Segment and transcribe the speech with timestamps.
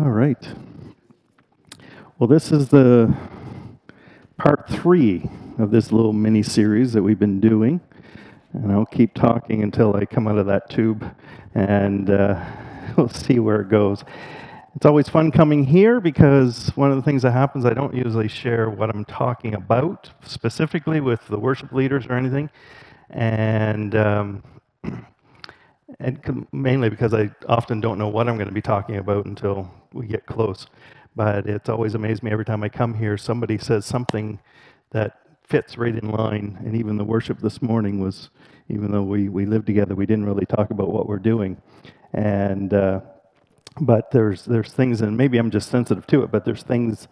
[0.00, 0.48] All right.
[2.18, 3.14] Well, this is the
[4.38, 5.28] part three
[5.58, 7.82] of this little mini series that we've been doing.
[8.54, 11.04] And I'll keep talking until I come out of that tube
[11.54, 12.42] and uh,
[12.96, 14.02] we'll see where it goes.
[14.74, 18.28] It's always fun coming here because one of the things that happens, I don't usually
[18.28, 22.48] share what I'm talking about specifically with the worship leaders or anything.
[23.10, 24.42] And um,
[25.98, 29.70] and mainly because I often don't know what I'm going to be talking about until
[29.92, 30.66] we get close.
[31.16, 34.38] But it's always amazed me every time I come here, somebody says something
[34.92, 36.58] that fits right in line.
[36.64, 38.30] And even the worship this morning was,
[38.68, 41.60] even though we, we live together, we didn't really talk about what we're doing.
[42.12, 43.00] And, uh,
[43.80, 47.08] but there's, there's things, and maybe I'm just sensitive to it, but there's things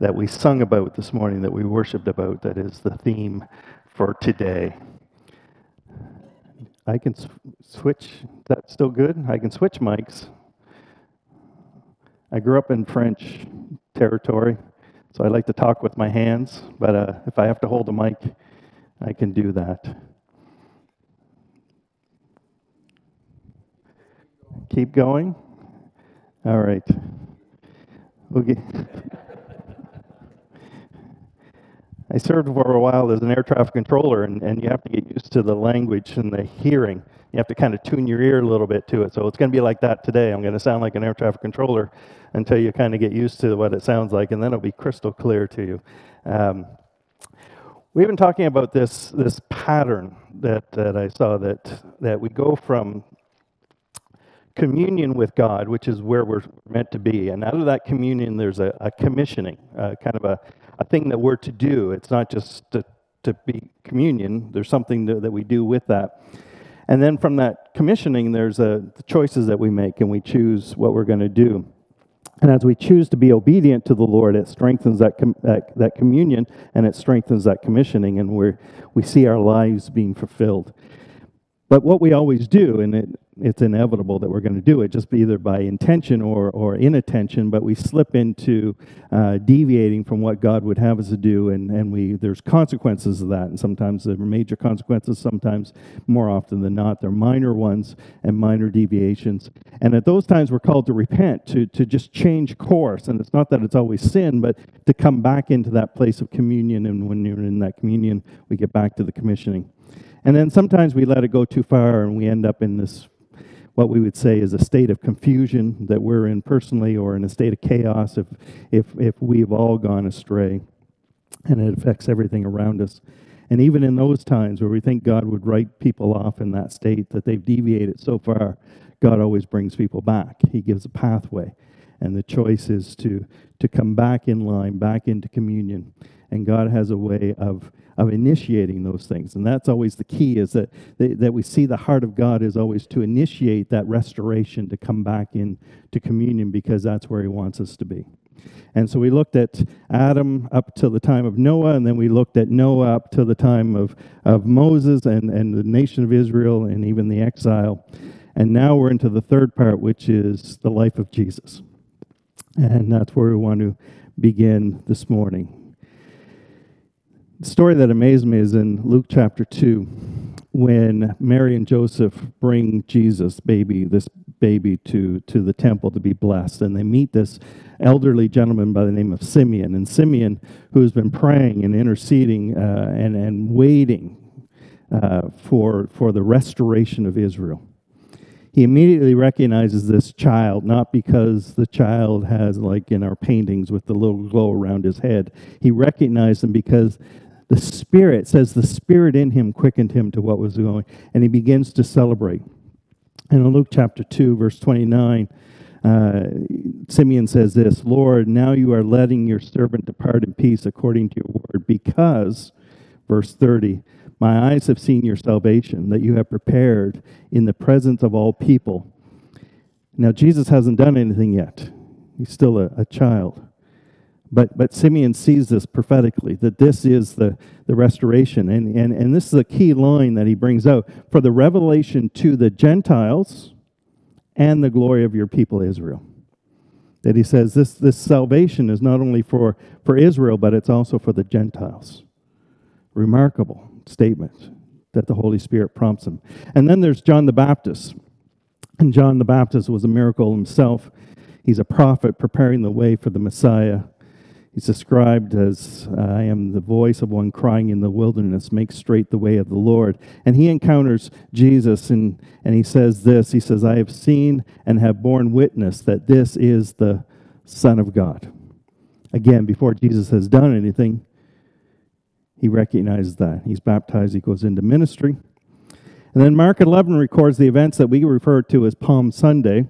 [0.00, 3.44] that we sung about this morning, that we worshiped about, that is the theme
[3.86, 4.74] for today.
[6.86, 7.14] I can
[7.62, 8.10] switch.
[8.46, 9.24] That's still good.
[9.28, 10.28] I can switch mics.
[12.30, 13.46] I grew up in French
[13.94, 14.56] territory,
[15.12, 17.88] so I like to talk with my hands, but uh, if I have to hold
[17.88, 18.16] a mic,
[19.00, 19.96] I can do that.
[24.68, 25.34] Keep going.
[26.44, 26.82] All right.
[28.36, 28.56] Okay.
[32.14, 34.88] I served for a while as an air traffic controller, and, and you have to
[34.88, 37.02] get used to the language and the hearing.
[37.32, 39.12] You have to kind of tune your ear a little bit to it.
[39.12, 40.30] So it's going to be like that today.
[40.32, 41.90] I'm going to sound like an air traffic controller
[42.32, 44.70] until you kind of get used to what it sounds like, and then it'll be
[44.70, 45.82] crystal clear to you.
[46.24, 46.66] Um,
[47.94, 52.54] we've been talking about this, this pattern that, that I saw that, that we go
[52.54, 53.02] from
[54.54, 57.30] communion with God, which is where we're meant to be.
[57.30, 60.38] And out of that communion, there's a, a commissioning, uh, kind of a,
[60.78, 61.92] a thing that we're to do.
[61.92, 62.84] It's not just to,
[63.22, 66.20] to be communion, there's something to, that we do with that.
[66.88, 70.76] And then from that commissioning, there's a, the choices that we make, and we choose
[70.76, 71.66] what we're going to do.
[72.42, 75.76] And as we choose to be obedient to the Lord, it strengthens that, com- that,
[75.78, 78.52] that, communion and it strengthens that commissioning, and we
[78.92, 80.72] we see our lives being fulfilled.
[81.68, 83.08] But what we always do, and it,
[83.40, 87.50] it's inevitable that we're going to do it, just either by intention or, or inattention,
[87.50, 88.76] but we slip into
[89.10, 93.22] uh, deviating from what God would have us to do, and, and we, there's consequences
[93.22, 93.48] of that.
[93.48, 95.72] And sometimes there are major consequences, sometimes
[96.06, 99.50] more often than not, they're minor ones and minor deviations.
[99.80, 103.08] And at those times, we're called to repent, to, to just change course.
[103.08, 104.56] And it's not that it's always sin, but
[104.86, 106.86] to come back into that place of communion.
[106.86, 109.70] And when you're in that communion, we get back to the commissioning.
[110.24, 113.08] And then sometimes we let it go too far and we end up in this,
[113.74, 117.24] what we would say is a state of confusion that we're in personally or in
[117.24, 118.26] a state of chaos if,
[118.70, 120.60] if, if we've all gone astray
[121.44, 123.00] and it affects everything around us.
[123.50, 126.72] And even in those times where we think God would write people off in that
[126.72, 128.56] state, that they've deviated so far,
[129.00, 130.40] God always brings people back.
[130.50, 131.52] He gives a pathway.
[132.04, 133.26] And the choice is to,
[133.58, 135.92] to come back in line, back into communion.
[136.30, 139.36] And God has a way of of initiating those things.
[139.36, 142.56] And that's always the key is that, that we see the heart of God is
[142.56, 145.58] always to initiate that restoration, to come back in
[145.92, 148.04] to communion because that's where he wants us to be.
[148.74, 152.08] And so we looked at Adam up to the time of Noah, and then we
[152.08, 153.94] looked at Noah up to the time of,
[154.24, 157.86] of Moses and, and the nation of Israel and even the exile.
[158.34, 161.62] And now we're into the third part, which is the life of Jesus.
[162.56, 163.76] And that's where we want to
[164.18, 165.76] begin this morning.
[167.40, 169.80] The story that amazed me is in Luke chapter 2
[170.52, 176.12] when Mary and Joseph bring Jesus, baby, this baby, to, to the temple to be
[176.12, 176.62] blessed.
[176.62, 177.40] And they meet this
[177.80, 179.74] elderly gentleman by the name of Simeon.
[179.74, 180.40] And Simeon,
[180.72, 184.16] who's been praying and interceding uh, and, and waiting
[184.92, 187.66] uh, for, for the restoration of Israel
[188.54, 193.86] he immediately recognizes this child, not because the child has, like in our paintings with
[193.86, 195.32] the little glow around his head.
[195.60, 196.96] He recognized him because
[197.48, 201.28] the Spirit says the Spirit in him quickened him to what was going, and he
[201.28, 202.42] begins to celebrate.
[203.28, 205.28] And in Luke chapter 2, verse 29,
[205.82, 206.20] uh,
[206.88, 211.16] Simeon says this Lord, now you are letting your servant depart in peace according to
[211.16, 212.52] your word, because,
[213.08, 213.82] verse 30,
[214.20, 218.32] my eyes have seen your salvation that you have prepared in the presence of all
[218.32, 218.92] people.
[219.96, 221.70] Now, Jesus hasn't done anything yet,
[222.18, 223.46] he's still a, a child.
[224.32, 228.48] But, but Simeon sees this prophetically, that this is the, the restoration.
[228.48, 232.08] And, and, and this is a key line that he brings out for the revelation
[232.14, 233.54] to the Gentiles
[234.34, 236.04] and the glory of your people Israel.
[237.02, 240.98] That he says this, this salvation is not only for, for Israel, but it's also
[240.98, 242.02] for the Gentiles.
[242.92, 244.50] Remarkable statement
[244.92, 246.20] that the Holy Spirit prompts him.
[246.54, 247.94] And then there's John the Baptist.
[248.78, 250.90] And John the Baptist was a miracle himself
[251.44, 253.80] He's a prophet preparing the way for the Messiah.
[254.54, 259.10] He's described as, I am the voice of one crying in the wilderness, make straight
[259.10, 259.98] the way of the Lord.
[260.24, 264.80] And he encounters Jesus and, and he says this He says, I have seen and
[264.80, 267.04] have borne witness that this is the
[267.44, 268.32] Son of God.
[269.12, 271.04] Again, before Jesus has done anything,
[272.40, 273.42] he recognizes that.
[273.46, 275.16] He's baptized, he goes into ministry.
[276.14, 279.66] And then Mark 11 records the events that we refer to as Palm Sunday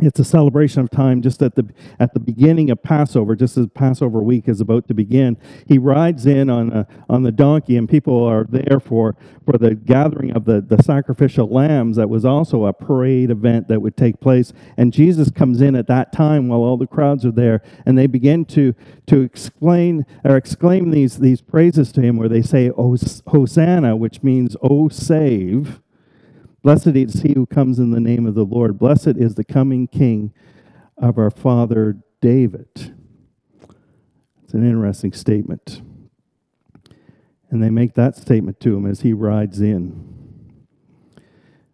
[0.00, 1.68] it's a celebration of time just at the
[1.98, 5.36] at the beginning of Passover, just as Passover week is about to begin.
[5.66, 9.74] He rides in on a, on the donkey, and people are there for for the
[9.74, 11.96] gathering of the, the sacrificial lambs.
[11.96, 14.52] That was also a parade event that would take place.
[14.76, 18.06] And Jesus comes in at that time while all the crowds are there, and they
[18.06, 18.74] begin to
[19.06, 24.56] to explain or exclaim these these praises to him, where they say Hosanna, which means
[24.62, 25.80] "Oh save."
[26.62, 28.78] Blessed is he who comes in the name of the Lord.
[28.78, 30.32] Blessed is the coming King
[30.98, 32.68] of our father David.
[34.44, 35.80] It's an interesting statement.
[37.50, 40.06] And they make that statement to him as he rides in.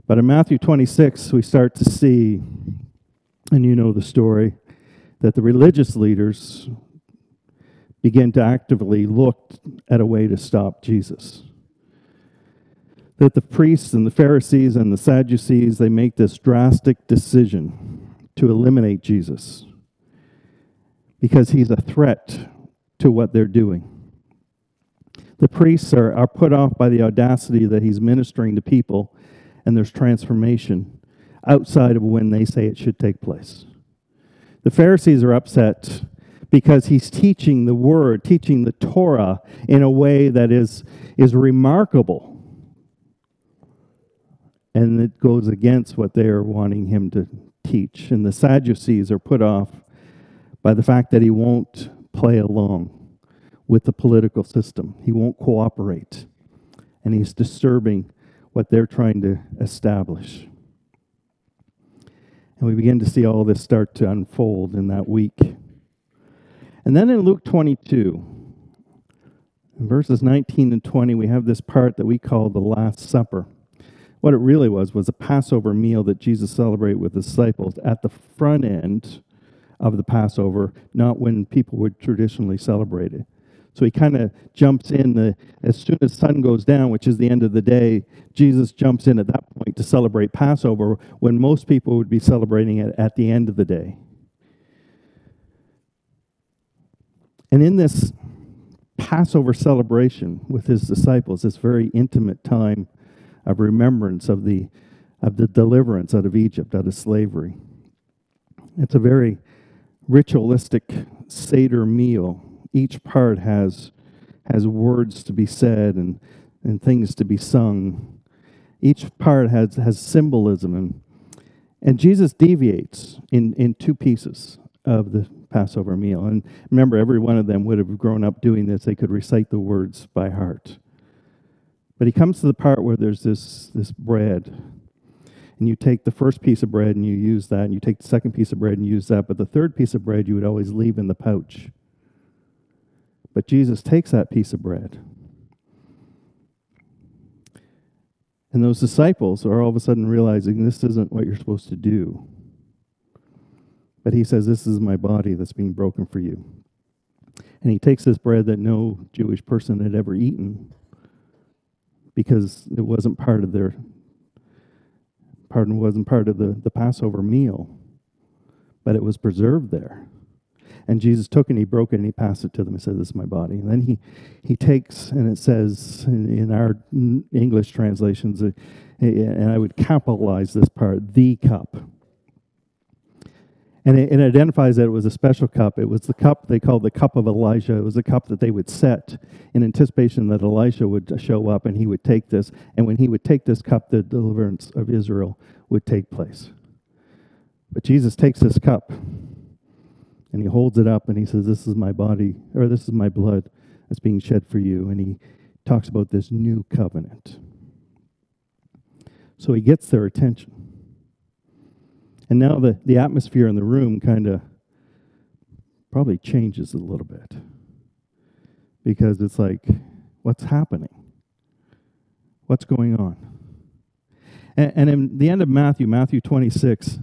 [0.07, 2.41] But in Matthew 26, we start to see,
[3.51, 4.55] and you know the story,
[5.21, 6.71] that the religious leaders
[8.03, 9.55] begin to actively look
[9.89, 11.43] at a way to stop Jesus
[13.19, 18.51] that the priests and the Pharisees and the Sadducees they make this drastic decision to
[18.51, 19.65] eliminate Jesus
[21.21, 22.51] because he's a threat
[22.99, 23.93] to what they're doing.
[25.39, 29.15] The priests are, are put off by the audacity that he's ministering to people,
[29.65, 31.01] and there's transformation
[31.47, 33.65] outside of when they say it should take place.
[34.63, 36.03] The Pharisees are upset
[36.51, 40.85] because he's teaching the word, teaching the Torah in a way that is,
[41.17, 42.36] is remarkable
[44.77, 47.27] and it goes against what they are wanting him to
[47.65, 48.11] teach.
[48.11, 49.71] And the Sadducees are put off
[50.63, 52.93] by the fact that he won't play along
[53.67, 56.27] with the political system, he won't cooperate,
[57.03, 58.13] and he's disturbing
[58.53, 60.47] what they're trying to establish.
[62.59, 65.39] And we begin to see all this start to unfold in that week.
[66.85, 68.55] And then in Luke 22,
[69.81, 73.47] in verses 19 and 20, we have this part that we call the Last Supper.
[74.21, 78.03] What it really was was a Passover meal that Jesus celebrated with his disciples at
[78.03, 79.23] the front end
[79.79, 83.27] of the Passover, not when people would traditionally celebrate it.
[83.75, 87.19] So he kind of jumps in the, as soon as sun goes down, which is
[87.19, 88.07] the end of the day.
[88.33, 92.79] Jesus jumps in at that point to celebrate Passover when most people would be celebrating
[92.79, 93.99] it at the end of the day.
[97.53, 98.15] And in this
[98.97, 102.89] Passover celebration with his disciples, this very intimate time
[103.47, 104.69] of remembrance of the,
[105.23, 107.55] of the deliverance out of Egypt, out of slavery.
[108.77, 109.39] It's a very
[110.09, 110.93] ritualistic
[111.29, 112.45] Seder meal.
[112.73, 113.93] Each part has,
[114.53, 116.21] has words to be said and,
[116.63, 118.21] and things to be sung.
[118.81, 120.75] Each part has, has symbolism.
[120.75, 121.01] And,
[121.81, 126.27] and Jesus deviates in, in two pieces of the Passover meal.
[126.27, 128.85] And remember, every one of them would have grown up doing this.
[128.85, 130.79] They could recite the words by heart.
[131.99, 134.55] But he comes to the part where there's this, this bread.
[135.59, 137.99] And you take the first piece of bread and you use that, and you take
[137.99, 140.35] the second piece of bread and use that, but the third piece of bread you
[140.35, 141.71] would always leave in the pouch.
[143.33, 144.99] But Jesus takes that piece of bread.
[148.53, 151.77] And those disciples are all of a sudden realizing this isn't what you're supposed to
[151.77, 152.27] do.
[154.03, 156.45] But he says, This is my body that's being broken for you.
[157.61, 160.73] And he takes this bread that no Jewish person had ever eaten
[162.17, 163.77] because it wasn't part of their
[165.49, 167.79] pardon wasn't part of the, the Passover meal,
[168.85, 170.09] but it was preserved there.
[170.89, 172.75] And Jesus took and he broke it and he passed it to them.
[172.75, 173.55] He said, This is my body.
[173.55, 173.99] And then he,
[174.43, 176.77] he takes, and it says in, in our
[177.33, 178.51] English translations, uh,
[179.01, 181.77] and I would capitalize this part, the cup.
[183.87, 185.79] And it, it, identifies that it was a special cup.
[185.79, 187.75] It was the cup they called the cup of Elijah.
[187.75, 189.17] It was a cup that they would set
[189.55, 192.51] in anticipation that Elisha would show up and he would take this.
[192.77, 195.39] And when he would take this cup, the deliverance of Israel
[195.69, 196.51] would take place.
[197.71, 201.77] But Jesus takes this cup and he holds it up and he says, This is
[201.77, 203.49] my body, or this is my blood
[203.89, 204.91] that's being shed for you.
[204.91, 205.19] And he
[205.65, 207.39] talks about this new covenant.
[209.39, 210.56] So he gets their attention.
[212.29, 214.41] And now the, the atmosphere in the room kind of
[215.93, 217.37] probably changes a little bit
[218.85, 219.65] because it's like,
[220.23, 221.13] what's happening?
[222.47, 223.17] What's going on?
[224.57, 226.99] And, and in the end of Matthew, Matthew 26,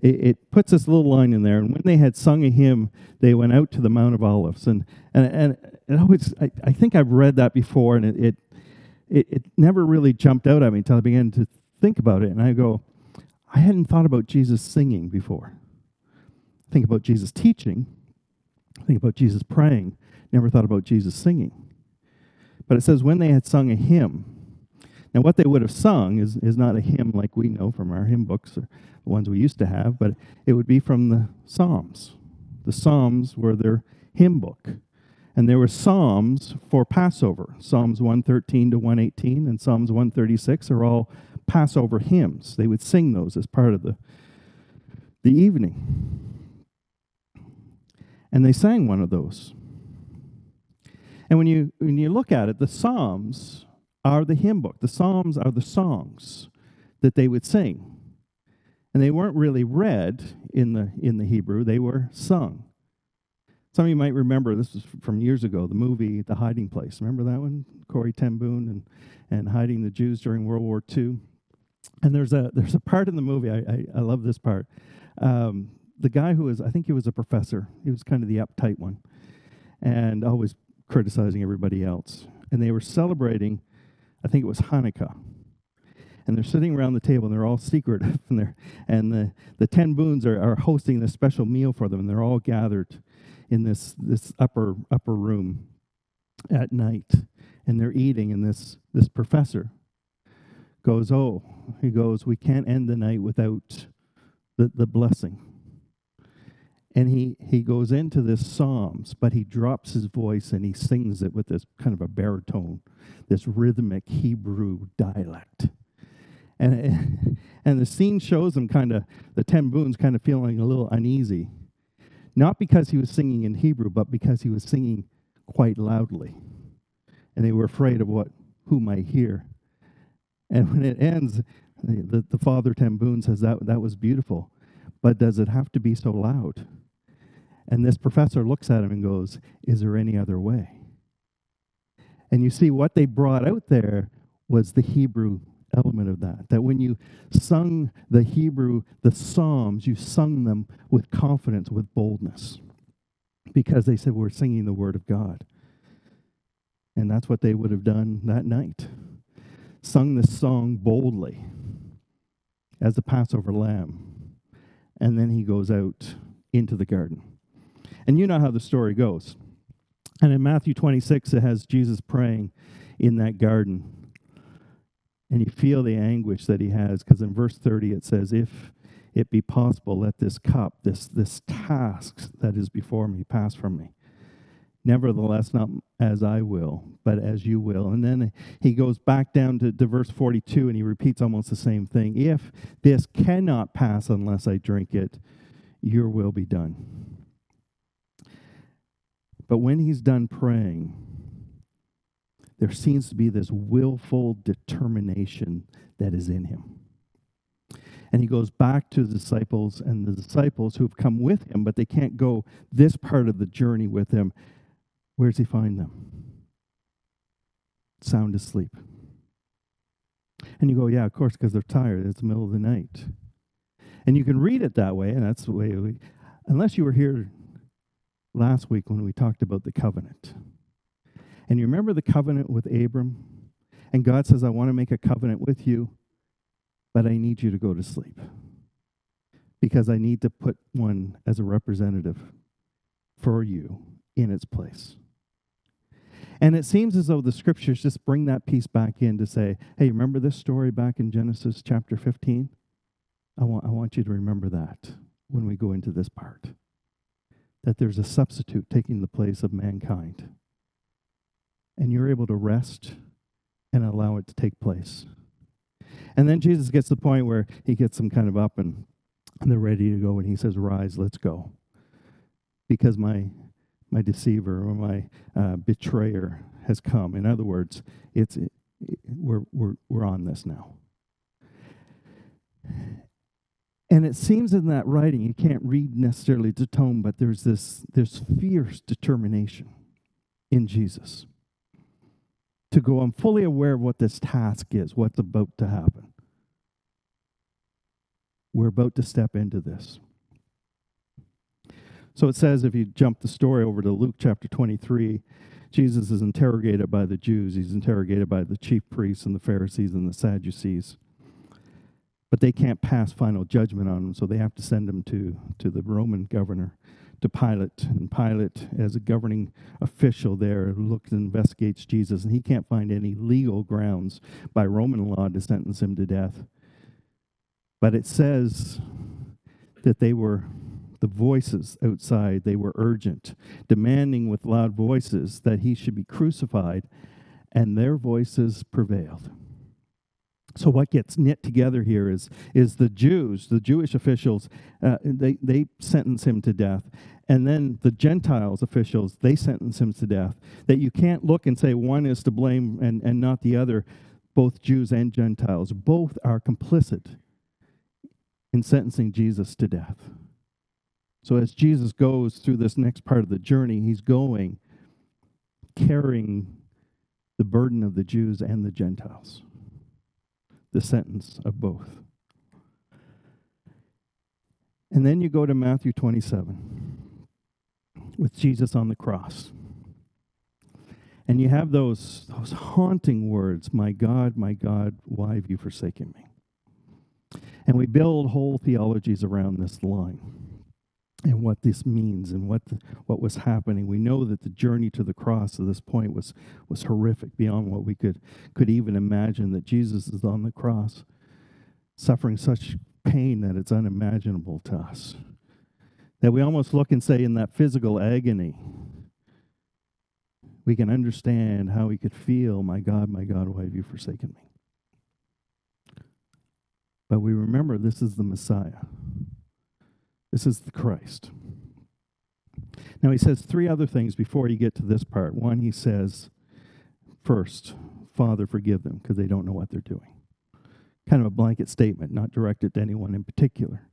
[0.00, 1.58] it, it, puts this little line in there.
[1.58, 4.66] And when they had sung a hymn, they went out to the Mount of Olives.
[4.66, 5.56] And and and
[5.88, 8.36] it always, I, I think I've read that before, and it, it
[9.08, 11.46] it it never really jumped out at me until I began to
[11.80, 12.30] think about it.
[12.30, 12.82] And I go,
[13.52, 15.52] I hadn't thought about Jesus singing before.
[16.70, 17.86] Think about Jesus teaching.
[18.86, 19.96] Think about Jesus praying.
[20.32, 21.52] Never thought about Jesus singing.
[22.66, 24.24] But it says when they had sung a hymn.
[25.14, 27.92] Now, what they would have sung is, is not a hymn like we know from
[27.92, 30.14] our hymn books or the ones we used to have, but
[30.46, 32.12] it would be from the Psalms.
[32.64, 34.68] The Psalms were their hymn book.
[35.36, 37.54] And there were Psalms for Passover.
[37.58, 41.10] Psalms 113 to 118 and Psalms 136 are all
[41.52, 42.56] Passover hymns.
[42.56, 43.98] They would sing those as part of the,
[45.22, 46.48] the evening.
[48.32, 49.52] And they sang one of those.
[51.28, 53.66] And when you, when you look at it, the Psalms
[54.02, 54.76] are the hymn book.
[54.80, 56.48] The Psalms are the songs
[57.02, 57.98] that they would sing.
[58.94, 62.64] And they weren't really read in the, in the Hebrew, they were sung.
[63.74, 67.02] Some of you might remember this was from years ago, the movie The Hiding Place.
[67.02, 67.66] Remember that one?
[67.88, 68.86] Corrie ten and,
[69.30, 71.18] and hiding the Jews during World War II.
[72.02, 74.66] And there's a there's a part in the movie I I, I love this part.
[75.20, 77.68] Um, the guy who was I think he was a professor.
[77.84, 78.98] He was kind of the uptight one,
[79.80, 80.54] and always
[80.88, 82.26] criticizing everybody else.
[82.50, 83.62] And they were celebrating,
[84.24, 85.16] I think it was Hanukkah.
[86.26, 88.54] And they're sitting around the table and they're all secretive and they're
[88.86, 92.22] and the, the ten Booms are, are hosting this special meal for them and they're
[92.22, 93.02] all gathered
[93.48, 95.66] in this this upper upper room
[96.50, 97.10] at night
[97.66, 99.70] and they're eating and this this professor
[100.82, 101.42] goes oh
[101.80, 103.86] he goes we can't end the night without
[104.58, 105.40] the, the blessing.
[106.94, 111.22] And he he goes into this psalms but he drops his voice and he sings
[111.22, 112.80] it with this kind of a baritone
[113.28, 115.68] this rhythmic hebrew dialect.
[116.58, 120.64] And and the scene shows him kind of the ten Booms kind of feeling a
[120.64, 121.48] little uneasy
[122.34, 125.04] not because he was singing in hebrew but because he was singing
[125.46, 126.34] quite loudly.
[127.34, 128.28] And they were afraid of what
[128.66, 129.46] who might hear
[130.52, 131.42] and when it ends
[131.82, 134.50] the, the father ten Boom says that that was beautiful
[135.02, 136.66] but does it have to be so loud
[137.68, 140.70] and this professor looks at him and goes, Is there any other way?
[142.30, 144.10] And you see, what they brought out there
[144.48, 145.40] was the Hebrew
[145.74, 146.48] element of that.
[146.50, 146.98] That when you
[147.30, 152.58] sung the Hebrew, the Psalms, you sung them with confidence, with boldness,
[153.54, 155.46] because they said, We're singing the Word of God.
[156.94, 158.88] And that's what they would have done that night.
[159.82, 161.44] Sung this song boldly
[162.80, 164.36] as the Passover lamb.
[165.00, 166.14] And then he goes out
[166.52, 167.22] into the garden.
[168.06, 169.36] And you know how the story goes.
[170.20, 172.52] And in Matthew 26, it has Jesus praying
[172.98, 174.12] in that garden.
[175.30, 178.70] And you feel the anguish that he has, because in verse 30 it says, If
[179.14, 183.76] it be possible, let this cup, this, this task that is before me, pass from
[183.76, 183.94] me.
[184.84, 185.68] Nevertheless, not
[186.00, 187.88] as I will, but as you will.
[187.90, 191.56] And then he goes back down to, to verse 42 and he repeats almost the
[191.56, 192.16] same thing.
[192.16, 192.50] If
[192.82, 195.18] this cannot pass unless I drink it,
[195.80, 197.18] your will be done.
[199.48, 200.94] But when he's done praying,
[202.58, 205.66] there seems to be this willful determination
[205.98, 206.78] that is in him.
[208.12, 211.76] And he goes back to the disciples and the disciples who've come with him, but
[211.76, 214.32] they can't go this part of the journey with him.
[215.16, 216.42] Where does he find them?
[218.00, 218.74] Sound asleep.
[220.60, 222.06] And you go, yeah, of course, because they're tired.
[222.06, 223.06] It's the middle of the night.
[224.06, 225.98] And you can read it that way, and that's the way we,
[226.46, 227.30] unless you were here
[228.34, 230.34] last week when we talked about the covenant.
[231.48, 233.50] And you remember the covenant with Abram?
[233.92, 235.90] And God says, I want to make a covenant with you,
[236.94, 238.18] but I need you to go to sleep
[239.60, 242.18] because I need to put one as a representative
[243.18, 243.80] for you
[244.16, 244.96] in its place.
[246.40, 249.56] And it seems as though the scriptures just bring that piece back in to say,
[249.78, 252.48] hey, remember this story back in Genesis chapter 15?
[253.40, 254.94] I want, I want you to remember that
[255.28, 256.50] when we go into this part
[257.64, 260.28] that there's a substitute taking the place of mankind.
[261.78, 262.94] And you're able to rest
[263.72, 265.06] and allow it to take place.
[266.16, 268.84] And then Jesus gets to the point where he gets them kind of up and,
[269.40, 271.52] and they're ready to go, and he says, Rise, let's go.
[272.68, 273.26] Because my
[273.92, 275.04] my deceiver or my
[275.36, 277.14] uh, betrayer has come.
[277.14, 277.82] In other words,
[278.14, 278.50] it's it,
[279.06, 280.74] we're, we're, we're on this now.
[283.90, 287.84] And it seems in that writing, you can't read necessarily the tone, but there's this,
[287.92, 289.68] this fierce determination
[290.50, 291.26] in Jesus
[292.70, 296.14] to go, I'm fully aware of what this task is, what's about to happen.
[298.54, 300.00] We're about to step into this.
[302.14, 305.22] So it says, if you jump the story over to Luke chapter 23,
[305.70, 307.54] Jesus is interrogated by the Jews.
[307.54, 310.98] He's interrogated by the chief priests and the Pharisees and the Sadducees.
[312.30, 315.36] But they can't pass final judgment on him, so they have to send him to,
[315.58, 316.76] to the Roman governor,
[317.22, 317.84] to Pilate.
[317.84, 322.92] And Pilate, as a governing official there, looks and investigates Jesus, and he can't find
[322.92, 324.20] any legal grounds
[324.52, 326.44] by Roman law to sentence him to death.
[327.80, 328.80] But it says
[329.82, 330.44] that they were
[331.02, 333.34] the voices outside, they were urgent,
[333.66, 336.84] demanding with loud voices that he should be crucified,
[337.50, 339.28] and their voices prevailed.
[340.56, 344.48] So what gets knit together here is, is the Jews, the Jewish officials,
[344.80, 346.84] uh, they, they sentence him to death.
[347.28, 350.36] And then the Gentiles officials, they sentence him to death.
[350.68, 353.84] That you can't look and say one is to blame and, and not the other.
[354.36, 357.16] Both Jews and Gentiles, both are complicit
[358.52, 359.96] in sentencing Jesus to death.
[361.22, 364.58] So as Jesus goes through this next part of the journey, he's going
[365.76, 366.56] carrying
[367.38, 369.42] the burden of the Jews and the Gentiles,
[370.72, 371.90] the sentence of both.
[374.90, 376.98] And then you go to Matthew 27
[378.18, 379.52] with Jesus on the cross.
[381.26, 386.12] And you have those, those haunting words, My God, my God, why have you forsaken
[386.14, 387.40] me?
[387.66, 390.20] And we build whole theologies around this line
[391.24, 392.62] and what this means and what
[393.06, 393.86] what was happening.
[393.86, 396.34] We know that the journey to the cross at this point was
[396.68, 398.20] was horrific beyond what we could
[398.54, 399.52] could even imagine.
[399.52, 401.04] That Jesus is on the cross,
[401.96, 405.16] suffering such pain that it's unimaginable to us.
[406.20, 408.54] That we almost look and say, in that physical agony,
[410.64, 414.34] we can understand how he could feel, My God, my God, why have you forsaken
[414.34, 414.42] me?
[417.10, 418.86] But we remember this is the Messiah.
[420.32, 421.30] This is the Christ.
[423.02, 425.34] Now, he says three other things before you get to this part.
[425.34, 426.30] One, he says,
[427.22, 427.74] first,
[428.14, 430.08] Father, forgive them because they don't know what they're doing.
[431.08, 433.88] Kind of a blanket statement, not directed to anyone in particular.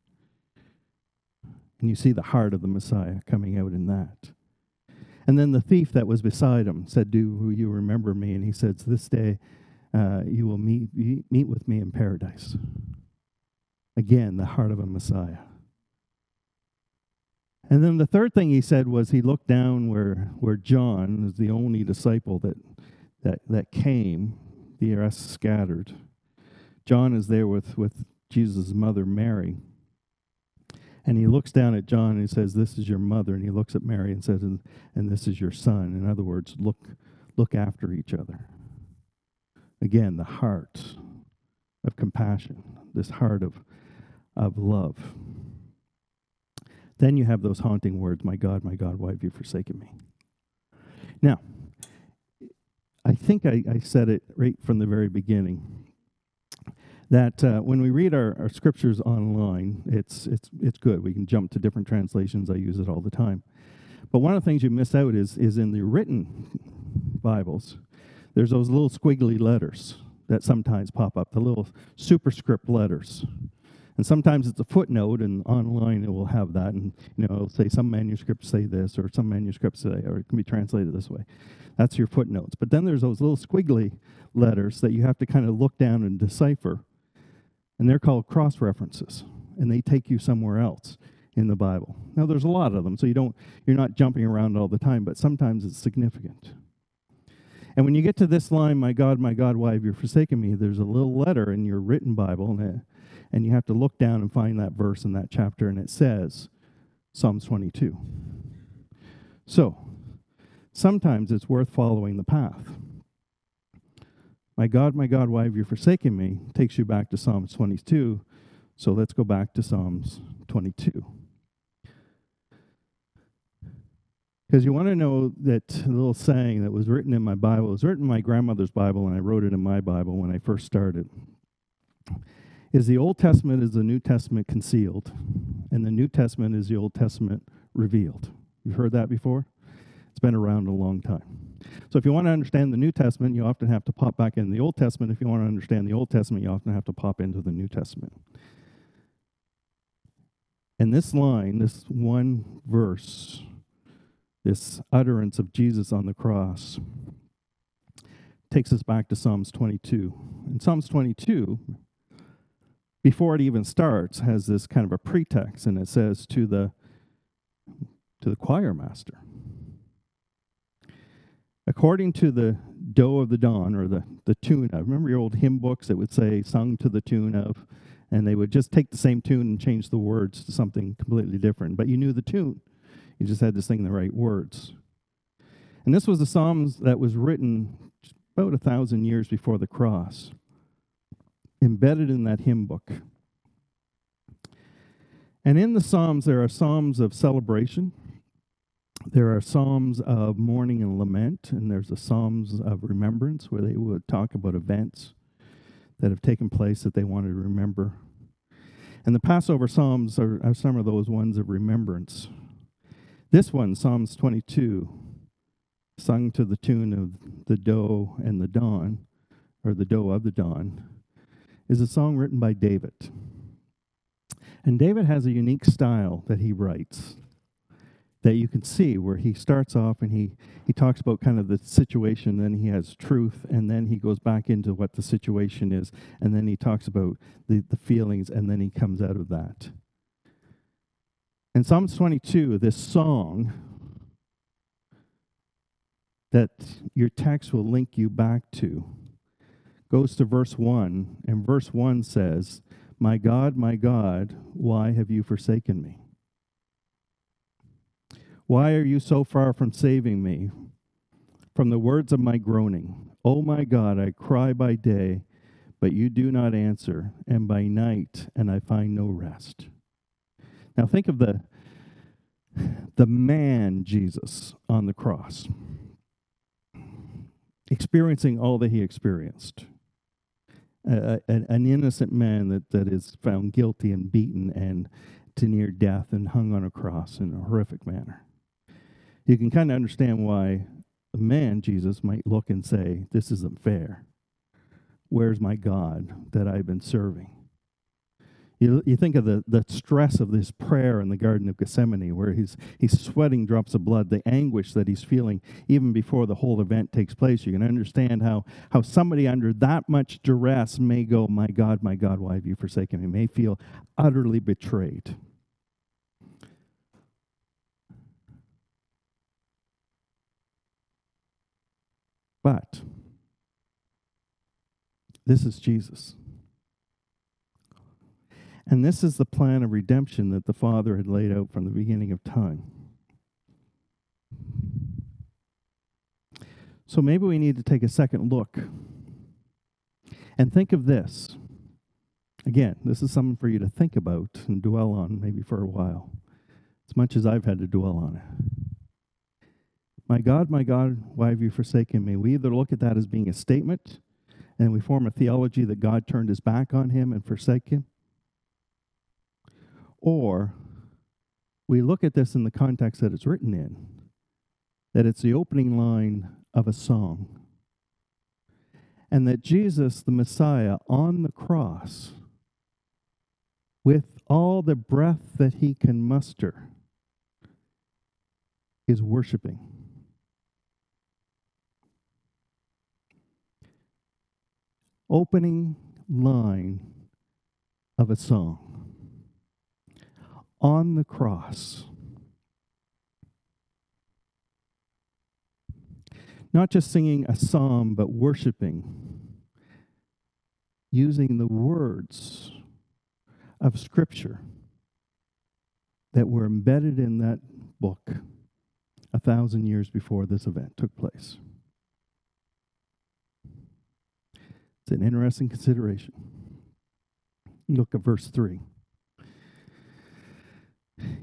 [1.79, 4.31] And you see the heart of the Messiah coming out in that.
[5.25, 8.33] And then the thief that was beside him said, Do you remember me?
[8.33, 9.39] And he says, This day
[9.93, 12.57] uh, you will meet, meet with me in paradise.
[13.97, 15.39] Again, the heart of a Messiah.
[17.69, 21.37] And then the third thing he said was he looked down where, where John is
[21.37, 22.57] the only disciple that,
[23.23, 24.37] that, that came,
[24.79, 25.95] the rest scattered.
[26.85, 29.57] John is there with, with Jesus' mother, Mary.
[31.05, 33.35] And he looks down at John and he says, This is your mother.
[33.35, 34.59] And he looks at Mary and says, And,
[34.95, 35.93] and this is your son.
[35.93, 36.77] In other words, look,
[37.37, 38.47] look after each other.
[39.81, 40.95] Again, the heart
[41.85, 43.61] of compassion, this heart of,
[44.35, 44.97] of love.
[46.99, 49.91] Then you have those haunting words, My God, my God, why have you forsaken me?
[51.21, 51.39] Now,
[53.05, 55.85] I think I, I said it right from the very beginning
[57.09, 61.03] that uh, when we read our, our scriptures online, it's, it's, it's good.
[61.03, 62.49] We can jump to different translations.
[62.49, 63.43] I use it all the time.
[64.11, 66.59] But one of the things you miss out is, is in the written
[67.21, 67.77] Bibles,
[68.35, 73.25] there's those little squiggly letters that sometimes pop up, the little superscript letters.
[73.99, 76.73] And sometimes it's a footnote, and online it will have that.
[76.73, 80.29] And you know, it'll say some manuscripts say this, or some manuscripts say, or it
[80.29, 81.25] can be translated this way.
[81.75, 82.55] That's your footnotes.
[82.55, 83.91] But then there's those little squiggly
[84.33, 86.79] letters that you have to kind of look down and decipher,
[87.77, 89.25] and they're called cross references,
[89.57, 90.97] and they take you somewhere else
[91.35, 91.97] in the Bible.
[92.15, 93.35] Now, there's a lot of them, so you don't
[93.65, 96.53] you're not jumping around all the time, but sometimes it's significant.
[97.75, 100.39] And when you get to this line, "My God, my God, why have you forsaken
[100.39, 102.81] me?" There's a little letter in your written Bible, and it
[103.31, 105.89] and you have to look down and find that verse in that chapter, and it
[105.89, 106.49] says
[107.13, 107.97] Psalms 22.
[109.45, 109.77] So,
[110.73, 112.69] sometimes it's worth following the path.
[114.59, 116.37] My God, my God, why have you forsaken me?
[116.53, 118.19] takes you back to Psalms 22.
[118.75, 121.05] So let's go back to Psalms 22.
[124.47, 127.71] Because you want to know that little saying that was written in my Bible, it
[127.71, 130.39] was written in my grandmother's Bible, and I wrote it in my Bible when I
[130.39, 131.09] first started
[132.71, 135.11] is the Old Testament is the New Testament concealed,
[135.71, 138.31] and the New Testament is the Old Testament revealed.
[138.63, 139.47] You've heard that before?
[140.11, 141.39] It's been around a long time.
[141.89, 144.37] So if you want to understand the New Testament, you often have to pop back
[144.37, 145.11] in the Old Testament.
[145.11, 147.51] If you want to understand the Old Testament, you often have to pop into the
[147.51, 148.13] New Testament.
[150.77, 153.43] And this line, this one verse,
[154.45, 156.79] this utterance of Jesus on the cross,
[158.49, 160.13] takes us back to Psalms 22.
[160.51, 161.59] In Psalms 22,
[163.03, 166.71] before it even starts, has this kind of a pretext, and it says to the
[168.21, 169.19] to the choir master.
[171.65, 172.57] According to the
[172.93, 175.97] Doe of the Dawn or the, the tune of, remember your old hymn books that
[175.97, 177.65] would say sung to the tune of,
[178.11, 181.37] and they would just take the same tune and change the words to something completely
[181.37, 181.77] different.
[181.77, 182.61] But you knew the tune,
[183.19, 184.73] you just had to sing the right words.
[185.85, 187.77] And this was the Psalms that was written
[188.35, 190.31] about a thousand years before the cross,
[191.61, 192.91] embedded in that hymn book.
[195.45, 197.91] And in the Psalms, there are Psalms of celebration,
[199.05, 203.75] there are Psalms of mourning and lament, and there's the Psalms of remembrance where they
[203.75, 205.13] would talk about events
[205.99, 207.93] that have taken place that they wanted to remember.
[209.05, 212.27] And the Passover Psalms are, are some of those ones of remembrance.
[213.31, 214.89] This one, Psalms 22,
[215.97, 218.99] sung to the tune of the doe and the dawn,
[219.63, 220.83] or the doe of the dawn,
[221.69, 223.11] is a song written by David.
[224.65, 227.15] And David has a unique style that he writes
[228.21, 230.31] that you can see where he starts off and he,
[230.65, 234.19] he talks about kind of the situation, then he has truth, and then he goes
[234.19, 238.49] back into what the situation is, and then he talks about the, the feelings, and
[238.49, 239.69] then he comes out of that.
[241.55, 243.53] In Psalms 22, this song
[246.31, 246.51] that
[246.93, 248.83] your text will link you back to
[249.91, 252.61] goes to verse 1, and verse 1 says,
[252.99, 255.97] My God, my God, why have you forsaken me?
[258.45, 260.51] Why are you so far from saving me
[261.55, 263.11] from the words of my groaning?
[263.23, 265.21] Oh my God, I cry by day,
[265.79, 269.69] but you do not answer, and by night, and I find no rest.
[270.77, 271.41] Now think of the,
[272.95, 275.47] the man Jesus on the cross,
[277.69, 279.65] experiencing all that he experienced.
[280.85, 284.89] An, an innocent man that, that is found guilty and beaten and
[285.35, 288.25] to near death and hung on a cross in a horrific manner
[289.29, 290.65] you can kind of understand why
[291.13, 294.05] a man, Jesus, might look and say, This isn't fair.
[295.09, 297.29] Where's my God that I've been serving?
[298.59, 302.13] You, you think of the, the stress of this prayer in the Garden of Gethsemane,
[302.13, 306.35] where he's, he's sweating drops of blood, the anguish that he's feeling even before the
[306.35, 307.45] whole event takes place.
[307.45, 311.95] You can understand how, how somebody under that much duress may go, My God, my
[311.95, 313.07] God, why have you forsaken me?
[313.07, 313.57] May feel
[313.97, 315.15] utterly betrayed.
[322.43, 322.81] But
[325.25, 326.15] this is Jesus.
[328.69, 331.71] And this is the plan of redemption that the Father had laid out from the
[331.71, 332.63] beginning of time.
[336.85, 338.57] So maybe we need to take a second look
[340.37, 341.35] and think of this.
[342.45, 345.67] Again, this is something for you to think about and dwell on maybe for a
[345.67, 346.11] while,
[346.87, 349.47] as much as I've had to dwell on it.
[350.07, 352.15] My God, my God, why have you forsaken me?
[352.15, 353.99] We either look at that as being a statement
[354.57, 357.85] and we form a theology that God turned his back on him and forsake him,
[360.01, 360.53] or
[361.67, 363.87] we look at this in the context that it's written in,
[364.93, 367.39] that it's the opening line of a song,
[369.11, 372.13] and that Jesus, the Messiah, on the cross,
[373.83, 376.69] with all the breath that he can muster,
[378.87, 379.59] is worshiping.
[385.09, 385.75] opening
[386.07, 386.79] line
[387.97, 388.68] of a song.
[390.61, 391.85] On the cross.
[396.51, 399.29] Not just singing a psalm, but worshiping,
[400.91, 402.51] using the words
[403.61, 404.41] of Scripture
[406.13, 407.39] that were embedded in that
[407.79, 408.09] book
[409.13, 411.37] a thousand years before this event took place.
[414.81, 416.13] It's an interesting consideration.
[417.67, 418.59] Look at verse 3.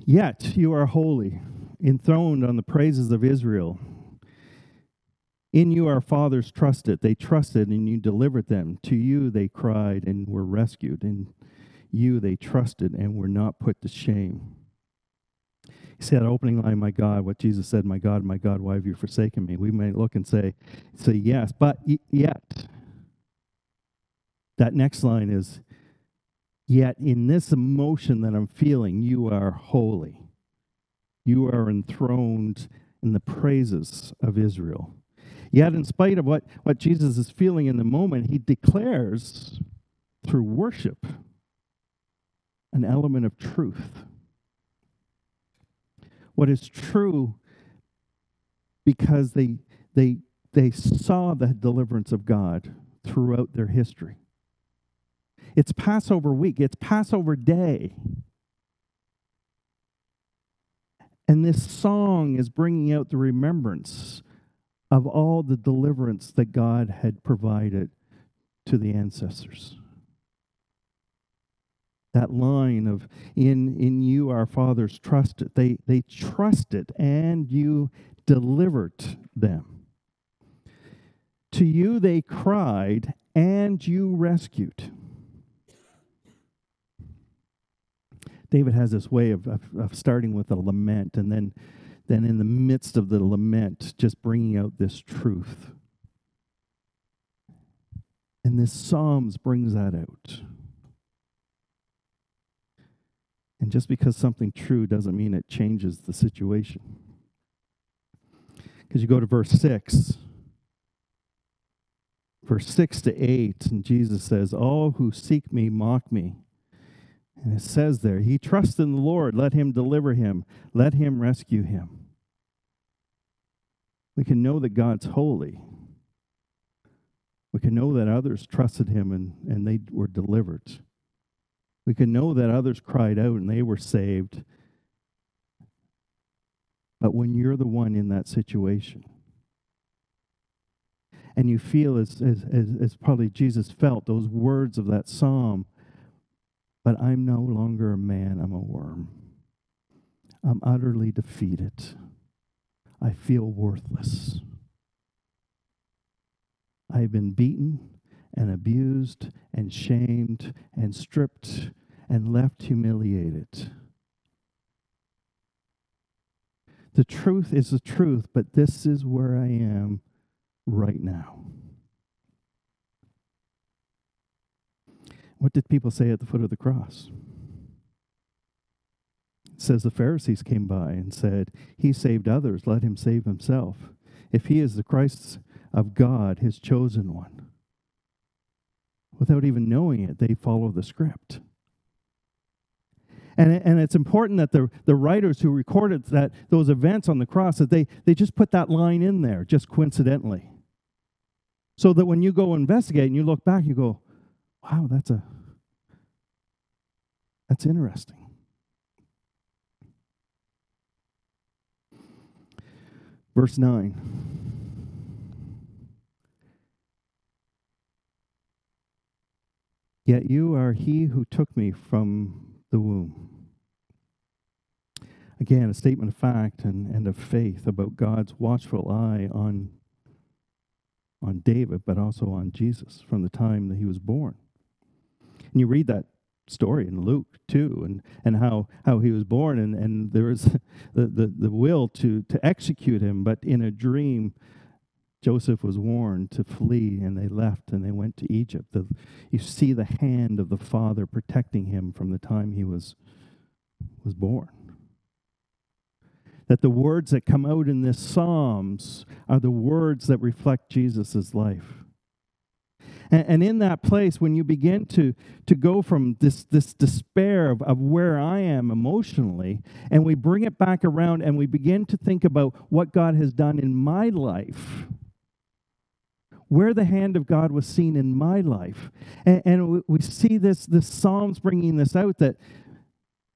[0.05, 1.41] Yet you are holy,
[1.83, 3.79] enthroned on the praises of Israel.
[5.53, 7.01] In you our fathers trusted.
[7.01, 8.79] They trusted and you delivered them.
[8.85, 11.03] To you they cried and were rescued.
[11.03, 11.33] In
[11.91, 14.55] you they trusted and were not put to shame.
[15.99, 18.87] He said, opening line, my God, what Jesus said, my God, my God, why have
[18.87, 19.57] you forsaken me?
[19.57, 20.55] We may look and say,
[20.95, 21.79] say yes, but
[22.11, 22.69] yet
[24.59, 25.61] that next line is,
[26.67, 30.21] Yet in this emotion that I'm feeling, you are holy.
[31.25, 32.69] You are enthroned
[33.03, 34.95] in the praises of Israel.
[35.53, 39.61] Yet, in spite of what, what Jesus is feeling in the moment, he declares
[40.27, 41.07] through worship
[42.73, 44.05] an element of truth.
[46.35, 47.37] What is true
[48.85, 49.59] because they,
[49.95, 50.19] they,
[50.53, 52.75] they saw the deliverance of God
[53.05, 54.19] throughout their history.
[55.57, 57.97] It's Passover week, it's Passover day.
[61.27, 64.23] And this song is bringing out the remembrance
[64.91, 67.91] of all the deliverance that God had provided
[68.67, 69.77] to the ancestors.
[72.13, 75.53] That line of in in you our fathers trusted.
[75.55, 77.91] They they trusted and you
[78.27, 79.87] delivered them.
[81.53, 84.93] To you they cried and you rescued.
[88.51, 91.53] David has this way of, of, of, starting with a lament and then,
[92.09, 95.73] then in the midst of the lament, just bringing out this truth.
[98.45, 100.41] And this Psalms brings that out.
[103.61, 106.81] And just because something true doesn't mean it changes the situation.
[108.87, 110.19] Because you go to verse 6,
[112.45, 116.37] verse 6 to 8, and Jesus says, All who seek me mock me.
[117.43, 119.35] And it says there, He trusts in the Lord.
[119.35, 122.07] Let Him deliver him, let Him rescue him.
[124.17, 125.61] We can know that God's holy.
[127.53, 130.63] We can know that others trusted Him and, and they were delivered.
[131.87, 134.43] We can know that others cried out and they were saved.
[137.01, 139.05] But when you're the one in that situation,
[141.37, 145.67] and you feel as, as, as, as probably Jesus felt those words of that psalm
[146.87, 149.09] but I'm no longer a man, I'm a worm.
[150.45, 151.73] I'm utterly defeated.
[153.03, 154.39] I feel worthless.
[156.89, 157.81] I've been beaten
[158.37, 161.71] and abused and shamed and stripped
[162.09, 163.73] and left humiliated.
[166.95, 170.03] The truth is the truth, but this is where I am
[170.67, 171.47] right now.
[175.39, 177.11] What did people say at the foot of the cross?
[179.47, 183.77] It says the Pharisees came by and said, He saved others, let him save himself.
[184.33, 185.39] If he is the Christ
[185.73, 187.47] of God, his chosen one.
[189.19, 191.41] Without even knowing it, they follow the script.
[193.39, 197.27] And, and it's important that the, the writers who recorded that those events on the
[197.27, 200.51] cross that they, they just put that line in there just coincidentally
[201.77, 204.01] so that when you go investigate and you look back you go
[204.71, 205.23] wow, that's a
[207.49, 208.17] that's interesting.
[213.37, 213.95] Verse 9.
[220.07, 223.31] Yet you are he who took me from the womb.
[225.39, 229.71] Again, a statement of fact and, and of faith about God's watchful eye on,
[231.21, 234.37] on David, but also on Jesus from the time that he was born.
[235.57, 236.05] And you read that
[236.49, 240.43] story in Luke too, and, and how, how he was born, and, and there was
[240.95, 244.35] the, the, the will to, to execute him, but in a dream,
[245.23, 248.67] Joseph was warned to flee, and they left and they went to Egypt.
[248.73, 248.87] The,
[249.31, 252.97] you see the hand of the Father protecting him from the time he was,
[254.05, 254.77] was born.
[256.49, 261.33] That the words that come out in this Psalms are the words that reflect Jesus'
[261.33, 261.86] life.
[263.11, 265.15] And, and in that place, when you begin to,
[265.47, 270.45] to go from this, this despair of, of where I am emotionally, and we bring
[270.45, 274.09] it back around and we begin to think about what God has done in my
[274.09, 274.87] life,
[276.49, 278.91] where the hand of God was seen in my life.
[279.25, 282.37] And, and we see this, this Psalms bringing this out that,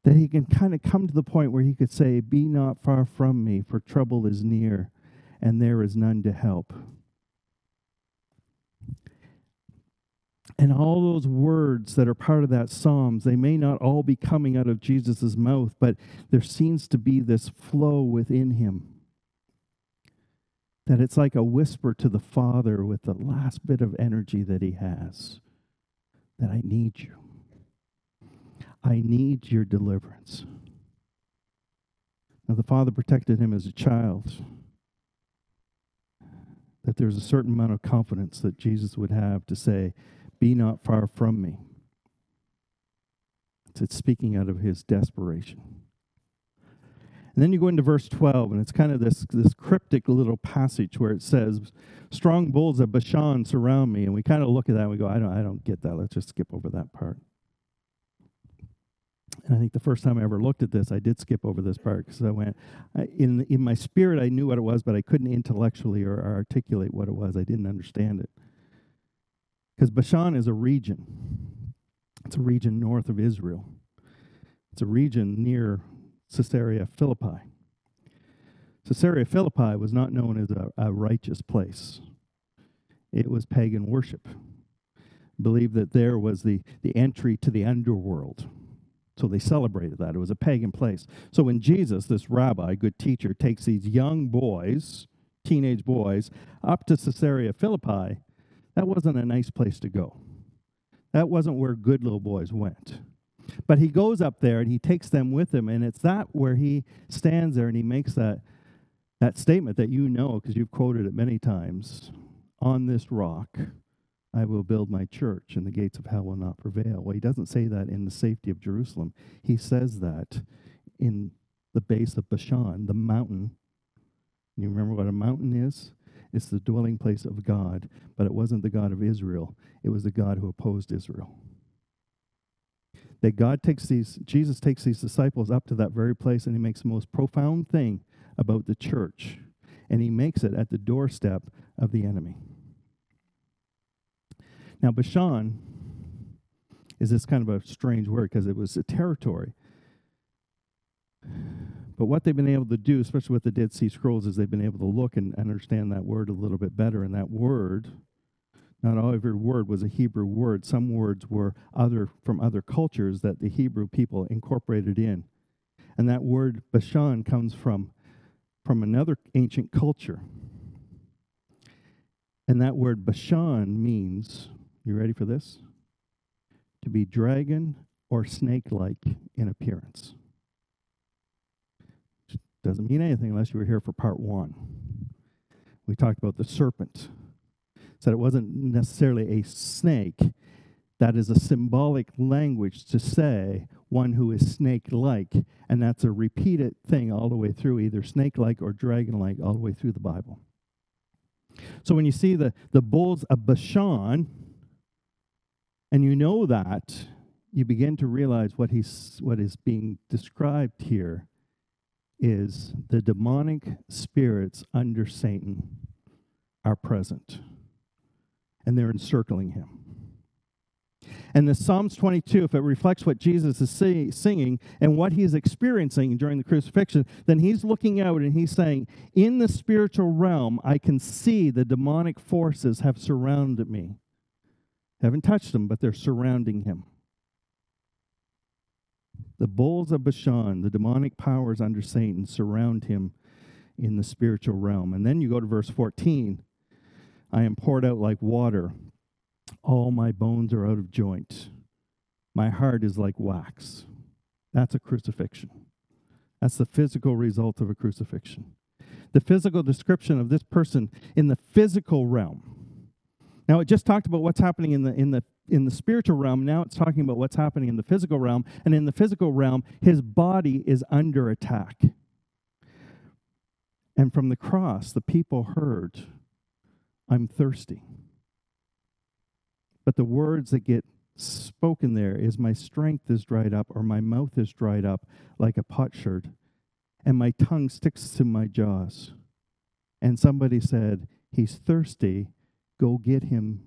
[0.04, 2.82] that he can kind of come to the point where he could say, Be not
[2.82, 4.90] far from me, for trouble is near,
[5.42, 6.72] and there is none to help.
[10.60, 14.14] And all those words that are part of that Psalms, they may not all be
[14.14, 15.96] coming out of Jesus' mouth, but
[16.28, 18.86] there seems to be this flow within him.
[20.86, 24.60] That it's like a whisper to the Father with the last bit of energy that
[24.60, 25.40] he has
[26.38, 27.16] that I need you.
[28.84, 30.44] I need your deliverance.
[32.46, 34.44] Now, the Father protected him as a child.
[36.84, 39.94] That there's a certain amount of confidence that Jesus would have to say,
[40.40, 41.58] be not far from me.
[43.80, 45.62] It's speaking out of his desperation.
[47.34, 50.36] And then you go into verse 12, and it's kind of this, this cryptic little
[50.36, 51.60] passage where it says,
[52.10, 54.04] Strong bulls of Bashan surround me.
[54.04, 55.82] And we kind of look at that and we go, I don't, I don't get
[55.82, 55.94] that.
[55.94, 57.18] Let's just skip over that part.
[59.46, 61.62] And I think the first time I ever looked at this, I did skip over
[61.62, 62.56] this part because I went,
[63.16, 66.34] in, in my spirit, I knew what it was, but I couldn't intellectually or, or
[66.34, 67.36] articulate what it was.
[67.36, 68.30] I didn't understand it.
[69.80, 71.72] Because Bashan is a region,
[72.26, 73.64] it's a region north of Israel,
[74.74, 75.80] it's a region near
[76.36, 77.38] Caesarea Philippi.
[78.86, 82.02] Caesarea Philippi was not known as a, a righteous place,
[83.10, 84.28] it was pagan worship.
[85.40, 88.50] Believed that there was the, the entry to the underworld.
[89.16, 90.14] So they celebrated that.
[90.14, 91.06] It was a pagan place.
[91.32, 95.06] So when Jesus, this rabbi, good teacher, takes these young boys,
[95.42, 96.28] teenage boys,
[96.62, 98.18] up to Caesarea Philippi,
[98.80, 100.16] that wasn't a nice place to go.
[101.12, 103.00] That wasn't where good little boys went.
[103.66, 106.54] But he goes up there and he takes them with him, and it's that where
[106.54, 108.40] he stands there and he makes that
[109.20, 112.10] that statement that you know because you've quoted it many times
[112.60, 113.48] on this rock
[114.34, 117.00] I will build my church, and the gates of hell will not prevail.
[117.02, 119.12] Well, he doesn't say that in the safety of Jerusalem.
[119.42, 120.42] He says that
[120.98, 121.32] in
[121.74, 123.52] the base of Bashan, the mountain.
[124.56, 125.92] You remember what a mountain is?
[126.32, 130.04] It's the dwelling place of God, but it wasn't the God of Israel, it was
[130.04, 131.34] the God who opposed Israel.
[133.20, 136.60] That God takes these, Jesus takes these disciples up to that very place, and he
[136.60, 138.00] makes the most profound thing
[138.38, 139.38] about the church.
[139.90, 141.44] And he makes it at the doorstep
[141.76, 142.36] of the enemy.
[144.80, 145.58] Now, Bashan
[146.98, 149.54] is this kind of a strange word because it was a territory.
[152.00, 154.50] But what they've been able to do, especially with the Dead Sea Scrolls, is they've
[154.50, 157.04] been able to look and understand that word a little bit better.
[157.04, 157.88] And that word,
[158.82, 160.64] not all every word was a Hebrew word.
[160.64, 165.24] Some words were other from other cultures that the Hebrew people incorporated in.
[165.98, 167.90] And that word Bashan comes from
[168.64, 170.22] from another ancient culture.
[172.48, 174.48] And that word Bashan means,
[174.86, 175.58] you ready for this?
[176.82, 177.74] To be dragon
[178.08, 179.04] or snake like
[179.36, 180.14] in appearance.
[182.62, 184.54] Doesn't mean anything unless you were here for part one.
[185.86, 187.08] We talked about the serpent.
[187.98, 190.20] Said it wasn't necessarily a snake.
[190.98, 195.34] That is a symbolic language to say one who is snake like.
[195.68, 199.36] And that's a repeated thing all the way through, either snake like or dragon like,
[199.42, 200.40] all the way through the Bible.
[201.82, 204.28] So when you see the, the bulls of Bashan,
[205.90, 207.06] and you know that,
[207.52, 211.26] you begin to realize what, he's, what is being described here
[212.20, 215.78] is the demonic spirits under Satan
[216.64, 217.40] are present,
[218.66, 219.80] and they're encircling him.
[221.32, 225.22] And the Psalms 22, if it reflects what Jesus is say, singing and what he
[225.22, 230.10] is experiencing during the crucifixion, then he's looking out and he's saying, In the spiritual
[230.10, 233.96] realm, I can see the demonic forces have surrounded me.
[235.00, 236.84] Haven't touched them, but they're surrounding him.
[239.40, 243.12] The bulls of Bashan, the demonic powers under Satan, surround him
[243.76, 244.94] in the spiritual realm.
[244.94, 246.44] And then you go to verse 14
[247.32, 248.72] I am poured out like water
[249.62, 251.50] all my bones are out of joint.
[252.34, 253.84] My heart is like wax.
[254.52, 255.50] That's a crucifixion.
[256.40, 258.52] That's the physical result of a crucifixion.
[259.12, 262.56] The physical description of this person in the physical realm.
[263.48, 266.44] Now, it just talked about what's happening in the, in the in the spiritual realm.
[266.44, 268.44] Now it's talking about what's happening in the physical realm.
[268.64, 271.76] And in the physical realm, his body is under attack.
[273.96, 276.06] And from the cross, the people heard,
[277.08, 277.82] I'm thirsty.
[279.84, 280.84] But the words that get
[281.16, 285.06] spoken there is my strength is dried up or my mouth is dried up
[285.38, 286.32] like a potsherd
[287.04, 289.12] and my tongue sticks to my jaws.
[290.00, 292.28] And somebody said, He's thirsty.
[292.80, 293.64] Go get him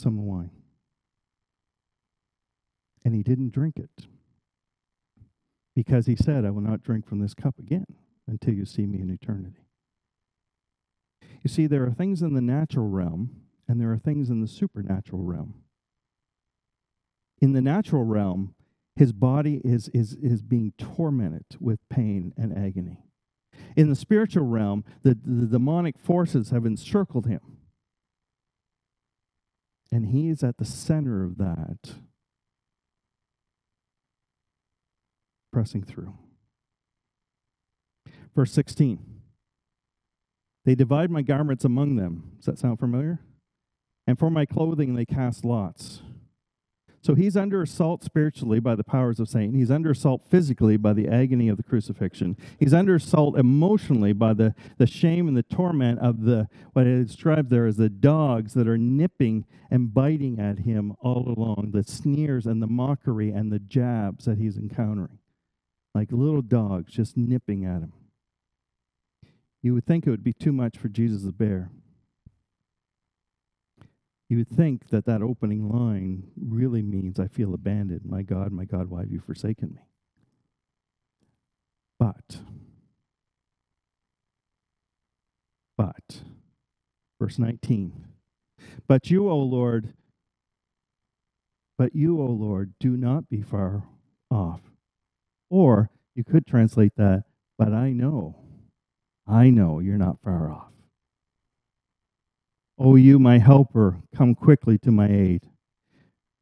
[0.00, 0.50] some wine.
[3.04, 4.06] And he didn't drink it
[5.74, 7.86] because he said, I will not drink from this cup again
[8.26, 9.64] until you see me in eternity.
[11.42, 13.30] You see, there are things in the natural realm
[13.66, 15.54] and there are things in the supernatural realm.
[17.40, 18.54] In the natural realm,
[18.96, 23.04] his body is, is, is being tormented with pain and agony.
[23.76, 27.40] In the spiritual realm, the, the demonic forces have encircled him.
[29.92, 31.94] And he is at the center of that,
[35.52, 36.14] pressing through.
[38.34, 38.98] Verse 16
[40.64, 42.32] They divide my garments among them.
[42.36, 43.20] Does that sound familiar?
[44.06, 46.02] And for my clothing they cast lots.
[47.02, 49.54] So he's under assault spiritually by the powers of Satan.
[49.54, 52.36] He's under assault physically by the agony of the crucifixion.
[52.58, 57.06] He's under assault emotionally by the, the shame and the torment of the what it
[57.06, 61.84] described there as the dogs that are nipping and biting at him all along, the
[61.84, 65.18] sneers and the mockery and the jabs that he's encountering.
[65.94, 67.92] Like little dogs just nipping at him.
[69.62, 71.70] You would think it would be too much for Jesus to bear.
[74.30, 78.02] You would think that that opening line really means, I feel abandoned.
[78.04, 79.82] My God, my God, why have you forsaken me?
[81.98, 82.38] But,
[85.76, 86.22] but,
[87.20, 88.06] verse 19,
[88.86, 89.94] but you, O Lord,
[91.76, 93.82] but you, O Lord, do not be far
[94.30, 94.60] off.
[95.50, 97.24] Or you could translate that,
[97.58, 98.36] but I know,
[99.26, 100.69] I know you're not far off.
[102.82, 105.46] O you, my helper, come quickly to my aid.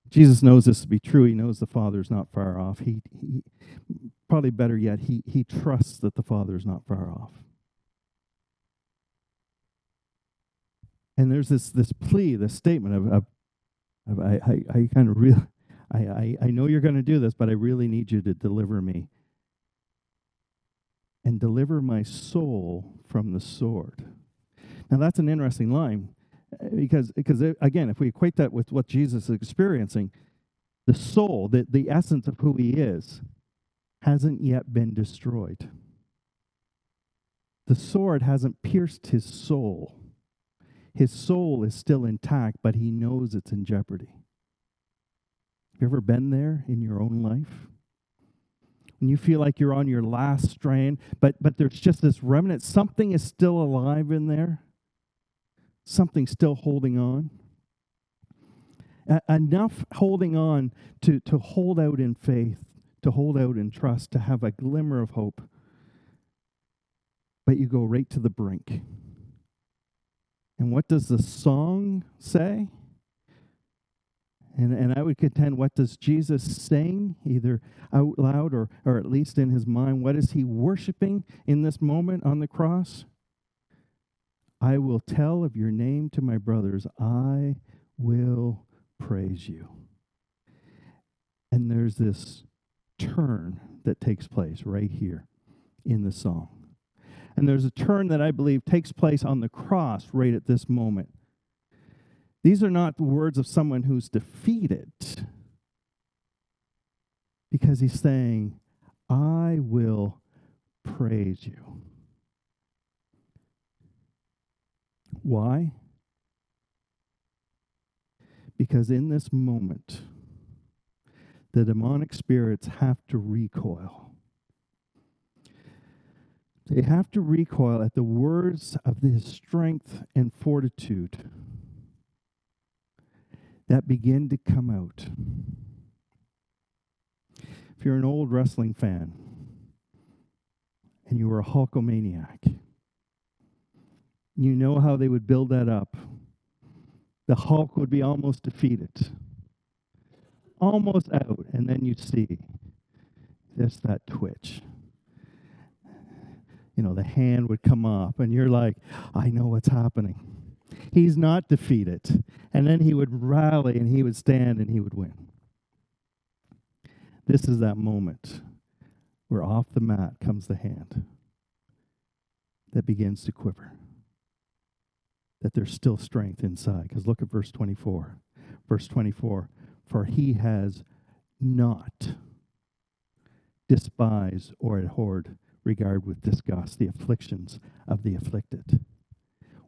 [0.08, 1.24] Jesus knows this to be true.
[1.24, 2.78] He knows the Father is not far off.
[2.78, 3.42] He, he
[4.30, 7.32] probably better yet, he, he trusts that the Father is not far off.
[11.16, 13.26] And there's this this plea, this statement of, of,
[14.08, 15.48] of I, I, I kind of real
[15.92, 18.34] I, I, I know you're going to do this, but I really need you to
[18.34, 19.08] deliver me.
[21.24, 24.04] And deliver my soul from the sword.
[24.88, 26.10] Now that's an interesting line
[26.74, 30.10] because because again if we equate that with what jesus is experiencing
[30.86, 33.20] the soul the, the essence of who he is
[34.02, 35.68] hasn't yet been destroyed.
[37.66, 39.94] The sword hasn't pierced his soul.
[40.94, 44.14] His soul is still intact but he knows it's in jeopardy.
[45.78, 47.68] You ever been there in your own life?
[48.98, 52.62] When you feel like you're on your last strain but but there's just this remnant
[52.62, 54.62] something is still alive in there
[55.88, 57.30] something still holding on.
[59.28, 62.64] enough holding on to, to hold out in faith,
[63.02, 65.40] to hold out in trust, to have a glimmer of hope.
[67.46, 68.82] But you go right to the brink.
[70.58, 72.68] And what does the song say?
[74.56, 77.62] And, and I would contend, what does Jesus sing, either
[77.92, 80.02] out loud or, or at least in his mind?
[80.02, 83.04] What is he worshiping in this moment on the cross?
[84.60, 86.86] I will tell of your name to my brothers.
[87.00, 87.56] I
[87.96, 88.66] will
[88.98, 89.68] praise you.
[91.52, 92.44] And there's this
[92.98, 95.26] turn that takes place right here
[95.84, 96.48] in the song.
[97.36, 100.68] And there's a turn that I believe takes place on the cross right at this
[100.68, 101.10] moment.
[102.42, 104.92] These are not the words of someone who's defeated,
[107.50, 108.58] because he's saying,
[109.08, 110.20] I will
[110.84, 111.82] praise you.
[115.28, 115.72] Why?
[118.56, 120.00] Because in this moment,
[121.52, 124.12] the demonic spirits have to recoil.
[126.70, 131.30] They have to recoil at the words of his strength and fortitude
[133.68, 135.08] that begin to come out.
[137.78, 139.12] If you're an old wrestling fan
[141.06, 142.58] and you were a Hulkamaniac,
[144.38, 145.96] you know how they would build that up.
[147.26, 149.10] The Hulk would be almost defeated,
[150.60, 152.38] almost out, and then you'd see
[153.58, 154.62] just that twitch.
[156.76, 158.76] You know, the hand would come up, and you're like,
[159.12, 160.20] I know what's happening.
[160.92, 162.22] He's not defeated.
[162.54, 165.12] And then he would rally and he would stand and he would win.
[167.26, 168.40] This is that moment
[169.26, 171.04] where off the mat comes the hand
[172.72, 173.72] that begins to quiver
[175.42, 176.88] that there's still strength inside.
[176.88, 178.18] Because look at verse 24.
[178.68, 179.48] Verse 24
[179.86, 180.84] For he has
[181.40, 182.14] not
[183.68, 188.84] despised or abhorred, regard with disgust the afflictions of the afflicted.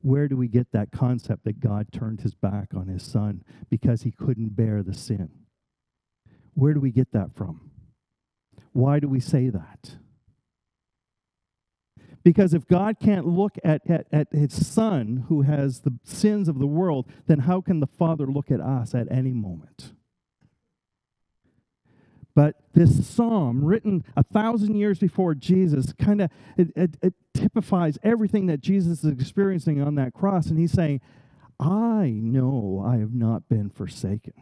[0.02, 4.02] Where do we get that concept that God turned his back on his son because
[4.02, 5.28] he couldn't bear the sin?
[6.54, 7.70] Where do we get that from?
[8.72, 9.96] Why do we say that?
[12.22, 16.58] Because if God can't look at, at, at his son who has the sins of
[16.58, 19.94] the world, then how can the Father look at us at any moment?
[22.34, 27.98] But this psalm, written a thousand years before Jesus, kind of it, it, it typifies
[28.02, 30.46] everything that Jesus is experiencing on that cross.
[30.46, 31.00] And he's saying,
[31.58, 34.34] I know I have not been forsaken.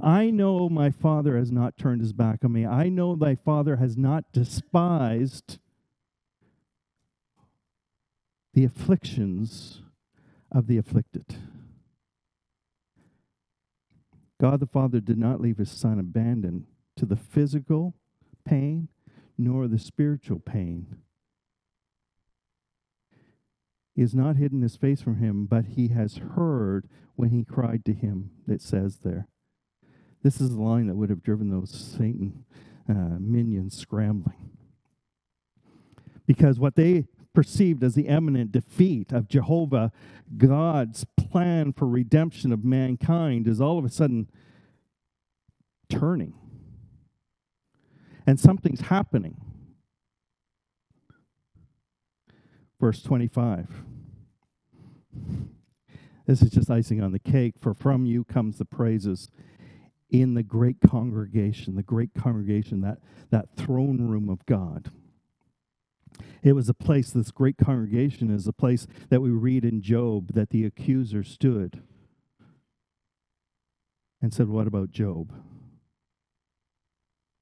[0.00, 2.66] I know my Father has not turned his back on me.
[2.66, 5.58] I know thy Father has not despised
[8.54, 9.82] the afflictions
[10.50, 11.36] of the afflicted.
[14.40, 17.94] God the Father did not leave his Son abandoned to the physical
[18.44, 18.88] pain
[19.36, 20.98] nor the spiritual pain.
[23.94, 27.84] He has not hidden his face from him, but he has heard when he cried
[27.84, 29.26] to him, it says there.
[30.22, 32.44] This is the line that would have driven those Satan
[32.88, 34.50] uh, minions scrambling.
[36.26, 37.06] Because what they
[37.38, 39.92] perceived as the imminent defeat of Jehovah,
[40.36, 44.28] God's plan for redemption of mankind, is all of a sudden
[45.88, 46.34] turning.
[48.26, 49.40] And something's happening.
[52.80, 53.68] Verse 25.
[56.26, 59.30] This is just icing on the cake, for from you comes the praises
[60.10, 62.98] in the great congregation, the great congregation, that,
[63.30, 64.90] that throne room of God.
[66.42, 70.32] It was a place, this great congregation is a place that we read in Job
[70.34, 71.82] that the accuser stood
[74.20, 75.32] and said, What about Job?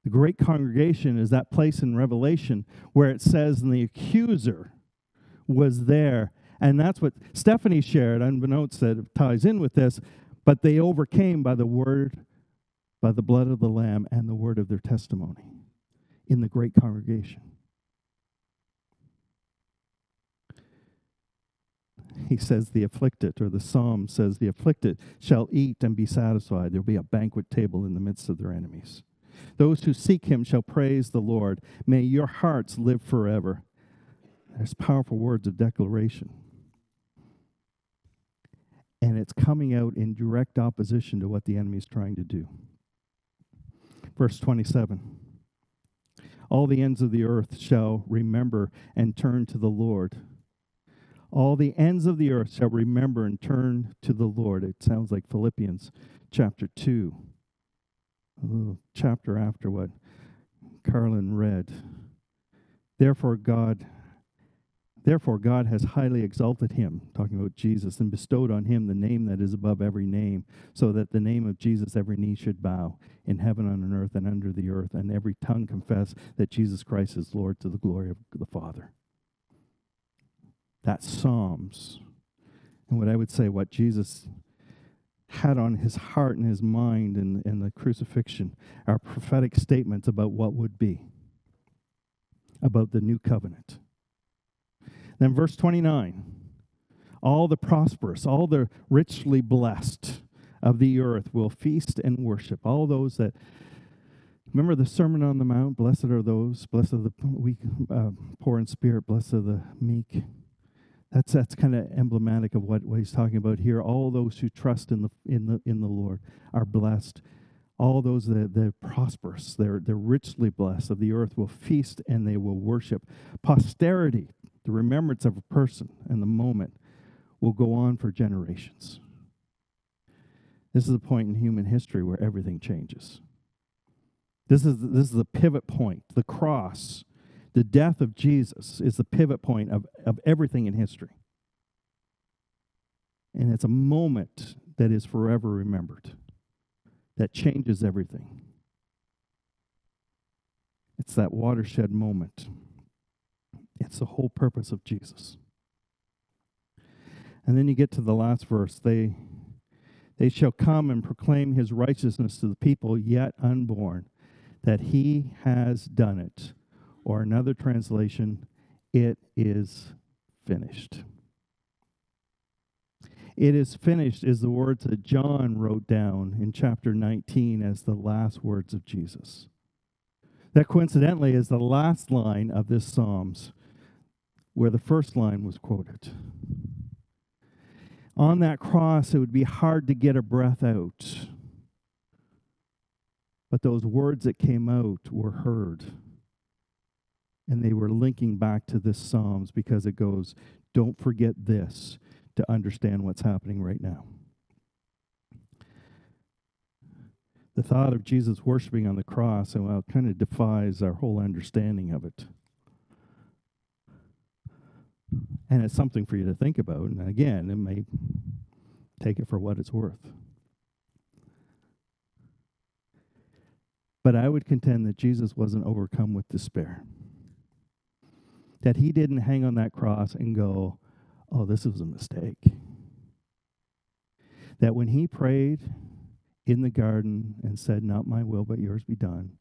[0.06, 4.72] The great congregation is that place in Revelation where it says, and the accuser
[5.48, 6.30] was there.
[6.60, 9.98] And that's what Stephanie shared, unbeknownst that it ties in with this,
[10.44, 12.24] but they overcame by the word,
[13.02, 15.50] by the blood of the Lamb, and the word of their testimony
[16.28, 17.42] in the great congregation.
[22.28, 26.72] He says the afflicted, or the psalm says the afflicted shall eat and be satisfied.
[26.72, 29.02] There'll be a banquet table in the midst of their enemies.
[29.56, 31.60] Those who seek him shall praise the Lord.
[31.86, 33.62] May your hearts live forever.
[34.56, 36.30] There's powerful words of declaration.
[39.02, 42.48] And it's coming out in direct opposition to what the enemy is trying to do.
[44.16, 45.18] Verse 27
[46.48, 50.16] All the ends of the earth shall remember and turn to the Lord
[51.30, 54.64] all the ends of the earth shall remember and turn to the Lord.
[54.64, 55.90] It sounds like Philippians
[56.30, 57.14] chapter 2,
[58.42, 59.90] a little chapter after what
[60.84, 61.70] Carlin read.
[62.98, 63.86] Therefore, God.
[65.04, 69.26] Therefore, God has highly exalted him, talking about Jesus, and bestowed on him the name
[69.26, 72.98] that is above every name, so that the name of Jesus every knee should bow
[73.24, 77.16] in heaven on earth and under the earth, and every tongue confess that Jesus Christ
[77.16, 78.90] is Lord to the glory of the Father.
[80.86, 81.98] That's Psalms.
[82.88, 84.28] And what I would say, what Jesus
[85.28, 88.54] had on his heart and his mind in, in the crucifixion
[88.86, 91.02] are prophetic statements about what would be,
[92.62, 93.80] about the new covenant.
[95.18, 96.32] Then, verse 29
[97.22, 100.20] all the prosperous, all the richly blessed
[100.62, 102.60] of the earth will feast and worship.
[102.64, 103.34] All those that
[104.52, 107.56] remember the Sermon on the Mount blessed are those, blessed are the weak,
[107.90, 110.22] uh, poor in spirit, blessed are the meek.
[111.12, 113.80] That's that's kind of emblematic of what, what he's talking about here.
[113.80, 116.20] All those who trust in the in the in the Lord
[116.52, 117.22] are blessed.
[117.78, 120.90] All those that they're prosperous, they're they're richly blessed.
[120.90, 123.02] Of the earth will feast and they will worship.
[123.42, 124.30] Posterity,
[124.64, 126.74] the remembrance of a person and the moment,
[127.40, 129.00] will go on for generations.
[130.74, 133.20] This is a point in human history where everything changes.
[134.48, 137.04] This is this is the pivot point, the cross
[137.56, 141.08] the death of Jesus is the pivot point of, of everything in history.
[143.34, 146.12] And it's a moment that is forever remembered,
[147.16, 148.42] that changes everything.
[150.98, 152.46] It's that watershed moment.
[153.80, 155.38] It's the whole purpose of Jesus.
[157.46, 158.78] And then you get to the last verse.
[158.78, 159.16] They,
[160.18, 164.10] they shall come and proclaim his righteousness to the people yet unborn,
[164.62, 166.52] that he has done it
[167.06, 168.44] or another translation,
[168.92, 169.92] it is
[170.44, 171.04] finished.
[173.36, 177.94] It is finished is the words that John wrote down in chapter 19 as the
[177.94, 179.46] last words of Jesus.
[180.52, 183.52] That coincidentally is the last line of this Psalms,
[184.54, 186.08] where the first line was quoted.
[188.16, 191.28] On that cross, it would be hard to get a breath out.
[193.48, 195.84] But those words that came out were heard.
[197.48, 200.34] And they were linking back to this Psalms because it goes,
[200.74, 201.98] don't forget this
[202.34, 204.04] to understand what's happening right now.
[207.54, 211.18] The thought of Jesus worshiping on the cross, and well, kind of defies our whole
[211.18, 212.26] understanding of it.
[215.48, 216.90] And it's something for you to think about.
[216.90, 217.84] And again, it may
[219.02, 220.10] take it for what it's worth.
[224.04, 226.84] But I would contend that Jesus wasn't overcome with despair
[228.66, 230.76] that he didn't hang on that cross and go,
[231.30, 232.52] oh, this was a mistake.
[234.58, 235.60] That when he prayed
[236.46, 239.38] in the garden and said, Not my will, but yours be done.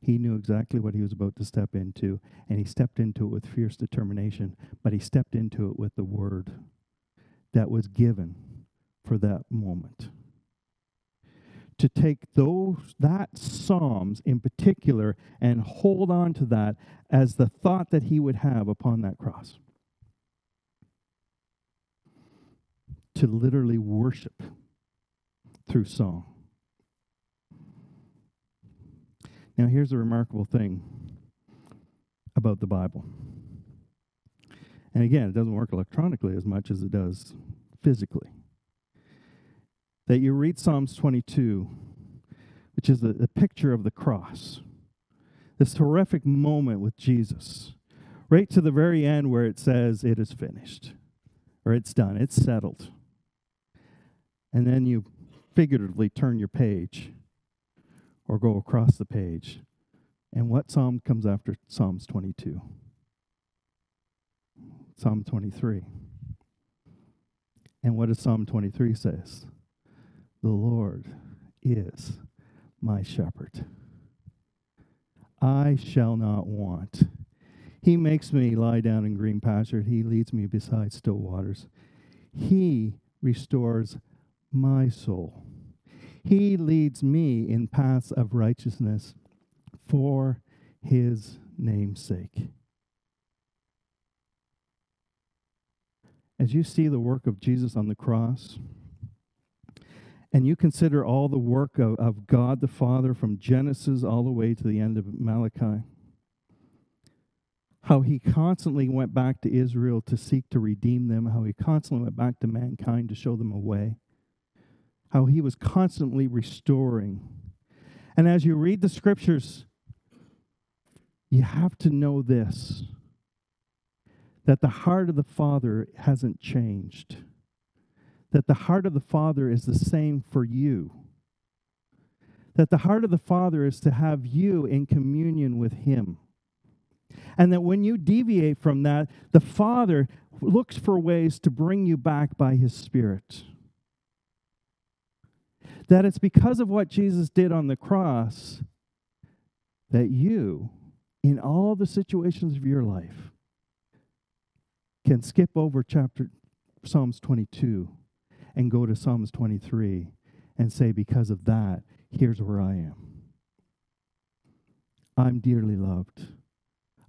[0.00, 2.18] He knew exactly what he was about to step into,
[2.48, 6.02] and he stepped into it with fierce determination, but he stepped into it with the
[6.02, 6.50] word
[7.52, 8.34] that was given
[9.06, 10.08] for that moment.
[11.78, 16.76] To take those that Psalms in particular and hold on to that
[17.10, 19.58] as the thought that he would have upon that cross.
[23.16, 24.42] To literally worship
[25.68, 26.24] through song.
[29.56, 30.82] Now, here's a remarkable thing
[32.36, 33.04] about the Bible.
[34.92, 37.34] And again, it doesn't work electronically as much as it does
[37.82, 38.33] physically.
[40.06, 41.68] That you read Psalms 22,
[42.76, 44.60] which is a picture of the cross,
[45.58, 47.74] this horrific moment with Jesus,
[48.28, 50.92] right to the very end where it says, It is finished,
[51.64, 52.90] or it's done, it's settled.
[54.52, 55.04] And then you
[55.54, 57.12] figuratively turn your page
[58.28, 59.60] or go across the page.
[60.32, 62.60] And what psalm comes after Psalms 22?
[64.96, 65.82] Psalm 23.
[67.82, 69.46] And what does Psalm 23 says?
[70.44, 71.06] The Lord
[71.62, 72.18] is
[72.82, 73.64] my shepherd.
[75.40, 77.04] I shall not want.
[77.80, 79.80] He makes me lie down in green pasture.
[79.80, 81.66] He leads me beside still waters.
[82.36, 82.92] He
[83.22, 83.96] restores
[84.52, 85.46] my soul.
[86.22, 89.14] He leads me in paths of righteousness
[89.88, 90.42] for
[90.82, 92.50] his name's sake.
[96.38, 98.58] As you see the work of Jesus on the cross,
[100.34, 104.30] and you consider all the work of, of God the Father from Genesis all the
[104.30, 105.84] way to the end of Malachi,
[107.84, 112.04] how he constantly went back to Israel to seek to redeem them, how he constantly
[112.04, 113.96] went back to mankind to show them a way
[115.14, 117.20] how he was constantly restoring.
[118.16, 119.64] And as you read the scriptures,
[121.30, 122.82] you have to know this
[124.44, 127.16] that the heart of the Father hasn't changed,
[128.34, 130.90] that the heart of the Father is the same for you.
[132.56, 136.18] That the heart of the Father is to have you in communion with Him.
[137.38, 140.08] And that when you deviate from that, the Father
[140.40, 143.44] looks for ways to bring you back by His Spirit
[145.88, 148.62] that it's because of what Jesus did on the cross
[149.90, 150.70] that you,
[151.22, 153.30] in all the situations of your life,
[155.06, 156.30] can skip over chapter
[156.84, 157.88] Psalms 22
[158.54, 160.08] and go to Psalms 23
[160.56, 163.22] and say, because of that, here's where I am.
[165.16, 166.28] I'm dearly loved.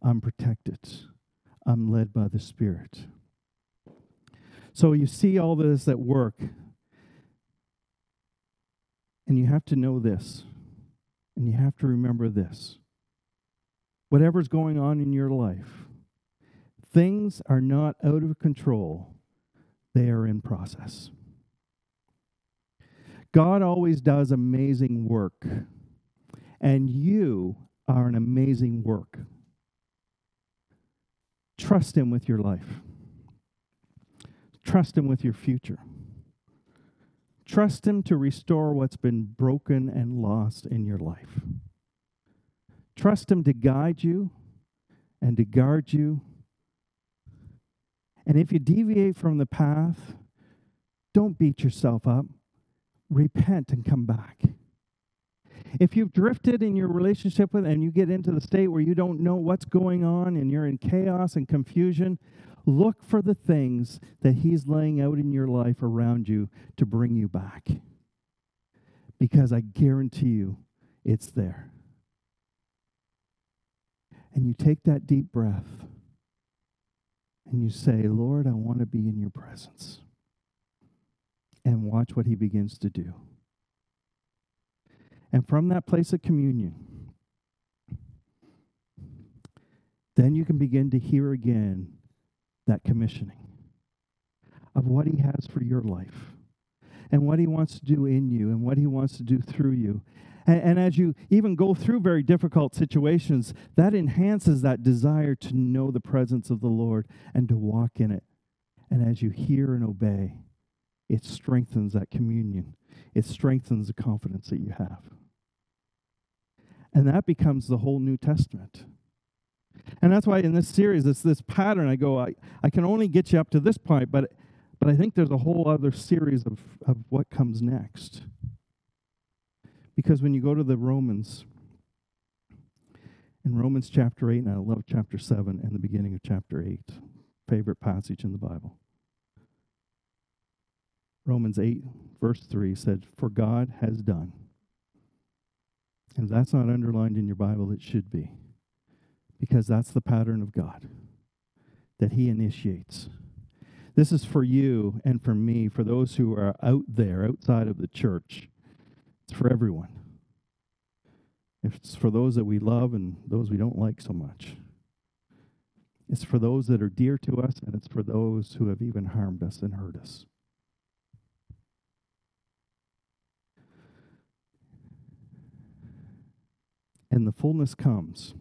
[0.01, 0.79] I'm protected.
[1.65, 3.05] I'm led by the Spirit.
[4.73, 6.35] So you see all this at work
[9.27, 10.43] and you have to know this,
[11.35, 12.77] and you have to remember this.
[14.09, 15.87] Whatever's going on in your life,
[16.93, 19.15] things are not out of control,
[19.93, 21.09] they are in process.
[23.35, 25.45] God always does amazing work,
[26.61, 29.19] and you are an amazing work.
[31.57, 32.79] Trust Him with your life,
[34.63, 35.79] trust Him with your future.
[37.45, 41.41] Trust Him to restore what's been broken and lost in your life.
[42.95, 44.31] Trust Him to guide you
[45.21, 46.21] and to guard you.
[48.25, 50.15] And if you deviate from the path,
[51.13, 52.25] don't beat yourself up.
[53.09, 54.41] Repent and come back.
[55.79, 58.95] If you've drifted in your relationship with and you get into the state where you
[58.95, 62.17] don't know what's going on and you're in chaos and confusion,
[62.65, 67.15] Look for the things that He's laying out in your life around you to bring
[67.15, 67.67] you back.
[69.19, 70.57] Because I guarantee you,
[71.03, 71.71] it's there.
[74.33, 75.85] And you take that deep breath
[77.49, 80.01] and you say, Lord, I want to be in your presence.
[81.65, 83.15] And watch what He begins to do.
[85.33, 87.09] And from that place of communion,
[90.15, 91.91] then you can begin to hear again
[92.67, 93.47] that commissioning
[94.75, 96.35] of what He has for your life
[97.11, 99.73] and what He wants to do in you and what He wants to do through
[99.73, 100.01] you.
[100.47, 105.55] And, and, as you even go through very difficult situations, that enhances that desire to
[105.55, 108.23] know the presence of the Lord and to walk in it.
[108.91, 110.35] And as you hear and obey,
[111.09, 112.75] it strengthens that communion,
[113.13, 115.03] it strengthens the confidence that you have.
[116.93, 118.85] And that becomes the whole New Testament.
[120.01, 121.87] And that's why in this series, it's this pattern.
[121.87, 124.31] I go, I, I can only get you up to this point, but,
[124.79, 128.23] but I think there's a whole other series of, of what comes next.
[129.95, 131.45] Because when you go to the Romans,
[133.43, 136.79] in Romans chapter 8, and I love chapter 7 and the beginning of chapter 8,
[137.47, 138.77] favorite passage in the Bible.
[141.25, 141.83] Romans 8,
[142.21, 144.33] verse 3 said, For God has done.
[146.17, 148.31] And that's not underlined in your Bible, it should be.
[149.39, 150.87] Because that's the pattern of God
[151.99, 153.09] that He initiates.
[153.95, 157.77] This is for you and for me, for those who are out there, outside of
[157.77, 158.49] the church.
[159.27, 159.89] It's for everyone.
[161.63, 164.55] It's for those that we love and those we don't like so much.
[166.07, 169.07] It's for those that are dear to us, and it's for those who have even
[169.07, 170.25] harmed us and hurt us.
[177.11, 178.33] And the fullness comes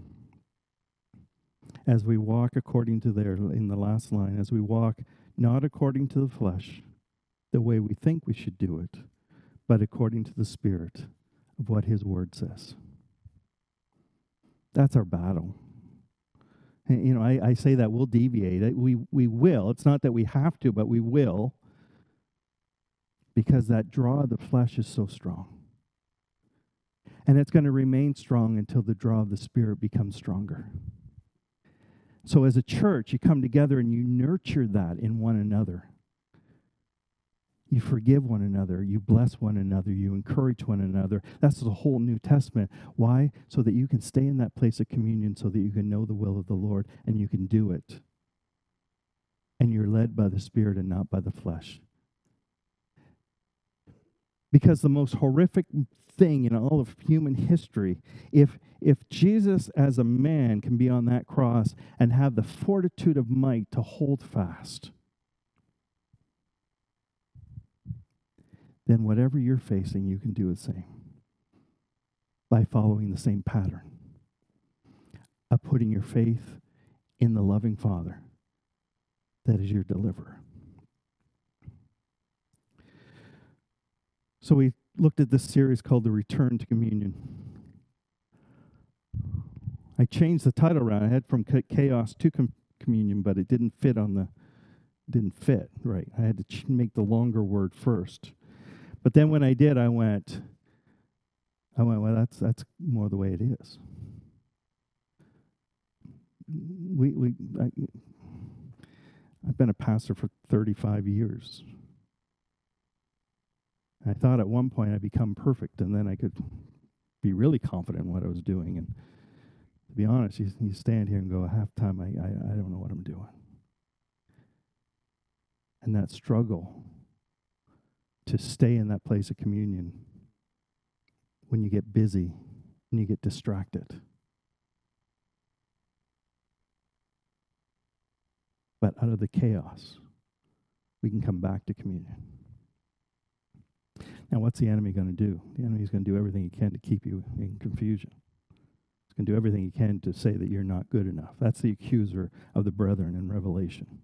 [1.86, 4.96] as we walk according to there in the last line, as we walk
[5.36, 6.82] not according to the flesh,
[7.52, 9.00] the way we think we should do it,
[9.68, 11.06] but according to the Spirit
[11.58, 12.74] of what His Word says.
[14.72, 15.54] That's our battle.
[16.88, 18.76] You know, I, I say that we'll deviate.
[18.76, 19.70] We, we will.
[19.70, 21.54] It's not that we have to, but we will
[23.34, 25.63] because that draw of the flesh is so strong.
[27.26, 30.70] And it's going to remain strong until the draw of the Spirit becomes stronger.
[32.26, 35.88] So, as a church, you come together and you nurture that in one another.
[37.70, 38.82] You forgive one another.
[38.82, 39.90] You bless one another.
[39.90, 41.22] You encourage one another.
[41.40, 42.70] That's the whole New Testament.
[42.96, 43.30] Why?
[43.48, 46.04] So that you can stay in that place of communion, so that you can know
[46.04, 48.00] the will of the Lord and you can do it.
[49.58, 51.80] And you're led by the Spirit and not by the flesh.
[54.52, 55.66] Because the most horrific
[56.16, 57.98] thing in all of human history,
[58.32, 63.16] if, if Jesus as a man can be on that cross and have the fortitude
[63.16, 64.90] of might to hold fast,
[68.86, 70.84] then whatever you're facing, you can do the same
[72.50, 73.90] by following the same pattern
[75.50, 76.60] of putting your faith
[77.18, 78.20] in the loving Father
[79.46, 80.40] that is your deliverer.
[84.40, 87.14] So we looked at this series called The Return to Communion.
[89.98, 91.04] I changed the title around.
[91.04, 94.28] I had from chaos to com- communion, but it didn't fit on the
[95.08, 96.08] didn't fit right.
[96.18, 98.32] I had to ch- make the longer word first.
[99.02, 100.40] But then when I did, I went,
[101.76, 103.78] I went, well, that's that's more the way it is.
[106.48, 107.70] We we I,
[109.46, 111.62] I've been a pastor for 35 years.
[114.06, 116.36] I thought at one point I'd become perfect, and then I could
[117.22, 118.76] be really confident in what I was doing.
[118.76, 118.94] And
[119.88, 122.70] to be honest, you, you stand here and go, half time, I, I, I don't
[122.70, 123.28] know what I'm doing.
[125.82, 126.84] And that struggle
[128.26, 129.92] to stay in that place of communion
[131.48, 132.34] when you get busy
[132.90, 134.00] and you get distracted.
[138.80, 139.98] But out of the chaos,
[141.02, 142.16] we can come back to communion.
[144.30, 145.40] Now, what's the enemy going to do?
[145.56, 148.10] The enemy is going to do everything he can to keep you in confusion.
[149.06, 151.34] He's going to do everything he can to say that you're not good enough.
[151.40, 153.98] That's the accuser of the brethren in Revelation.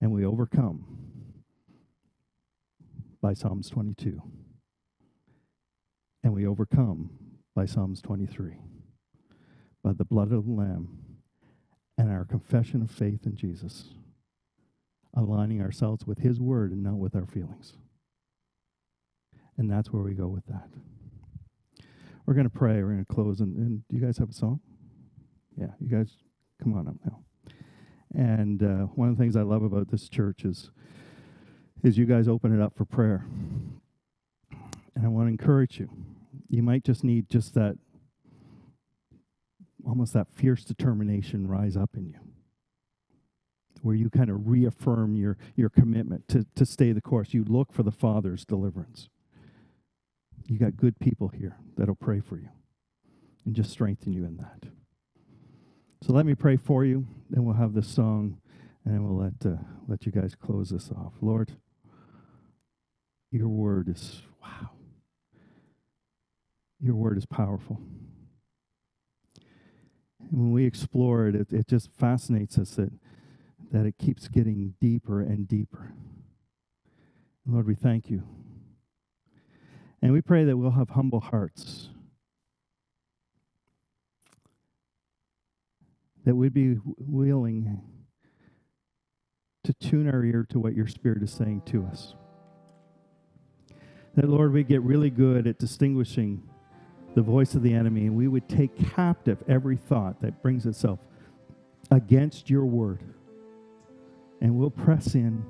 [0.00, 0.84] And we overcome
[3.20, 4.22] by Psalms 22.
[6.22, 7.10] And we overcome
[7.54, 8.58] by Psalms 23.
[9.82, 10.98] By the blood of the Lamb
[11.96, 13.94] and our confession of faith in Jesus,
[15.16, 17.74] aligning ourselves with His word and not with our feelings.
[19.56, 20.68] And that's where we go with that.
[22.26, 22.82] We're going to pray.
[22.82, 23.40] We're going to close.
[23.40, 24.60] And, and, do you guys have a song?
[25.56, 26.16] Yeah, you guys
[26.62, 27.20] come on up now.
[28.14, 30.70] And uh, one of the things I love about this church is,
[31.82, 33.26] is you guys open it up for prayer.
[34.50, 35.90] And I want to encourage you.
[36.48, 37.76] You might just need just that,
[39.86, 42.18] almost that fierce determination rise up in you
[43.84, 47.34] where you kind of reaffirm your, your commitment to, to stay the course.
[47.34, 49.10] You look for the Father's deliverance.
[50.46, 52.48] You got good people here that'll pray for you
[53.44, 54.68] and just strengthen you in that.
[56.02, 58.38] So let me pray for you, then we'll have this song,
[58.84, 59.56] and we'll let uh,
[59.88, 61.14] let you guys close this off.
[61.22, 61.56] Lord,
[63.30, 64.70] your word is wow.
[66.78, 67.80] Your word is powerful.
[70.20, 72.92] And when we explore it, it, it just fascinates us that,
[73.72, 75.94] that it keeps getting deeper and deeper.
[77.46, 78.24] Lord, we thank you
[80.04, 81.88] and we pray that we'll have humble hearts.
[86.26, 87.80] That we'd be willing
[89.62, 92.16] to tune our ear to what your Spirit is saying to us.
[94.14, 96.42] That, Lord, we get really good at distinguishing
[97.14, 100.98] the voice of the enemy and we would take captive every thought that brings itself
[101.90, 103.02] against your word.
[104.42, 105.46] And we'll press in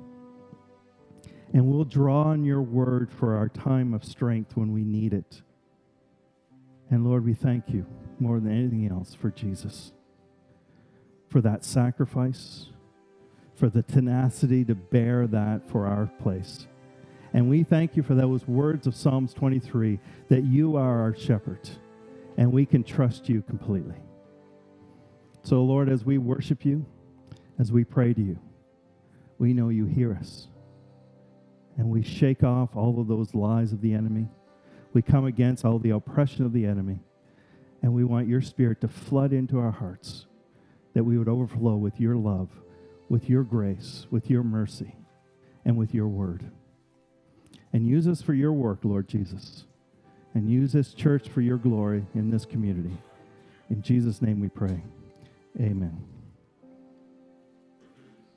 [1.55, 5.41] and we'll draw on your word for our time of strength when we need it.
[6.91, 7.85] And Lord, we thank you
[8.19, 9.93] more than anything else for Jesus,
[11.29, 12.71] for that sacrifice,
[13.55, 16.67] for the tenacity to bear that for our place.
[17.31, 19.97] And we thank you for those words of Psalms 23
[20.27, 21.69] that you are our shepherd
[22.35, 23.95] and we can trust you completely.
[25.43, 26.85] So, Lord, as we worship you,
[27.57, 28.39] as we pray to you,
[29.39, 30.49] we know you hear us.
[31.77, 34.27] And we shake off all of those lies of the enemy.
[34.93, 36.99] We come against all the oppression of the enemy.
[37.81, 40.25] And we want your spirit to flood into our hearts,
[40.93, 42.49] that we would overflow with your love,
[43.09, 44.95] with your grace, with your mercy,
[45.65, 46.49] and with your word.
[47.73, 49.65] And use us for your work, Lord Jesus.
[50.33, 52.97] And use this church for your glory in this community.
[53.69, 54.81] In Jesus' name we pray.
[55.59, 56.14] Amen.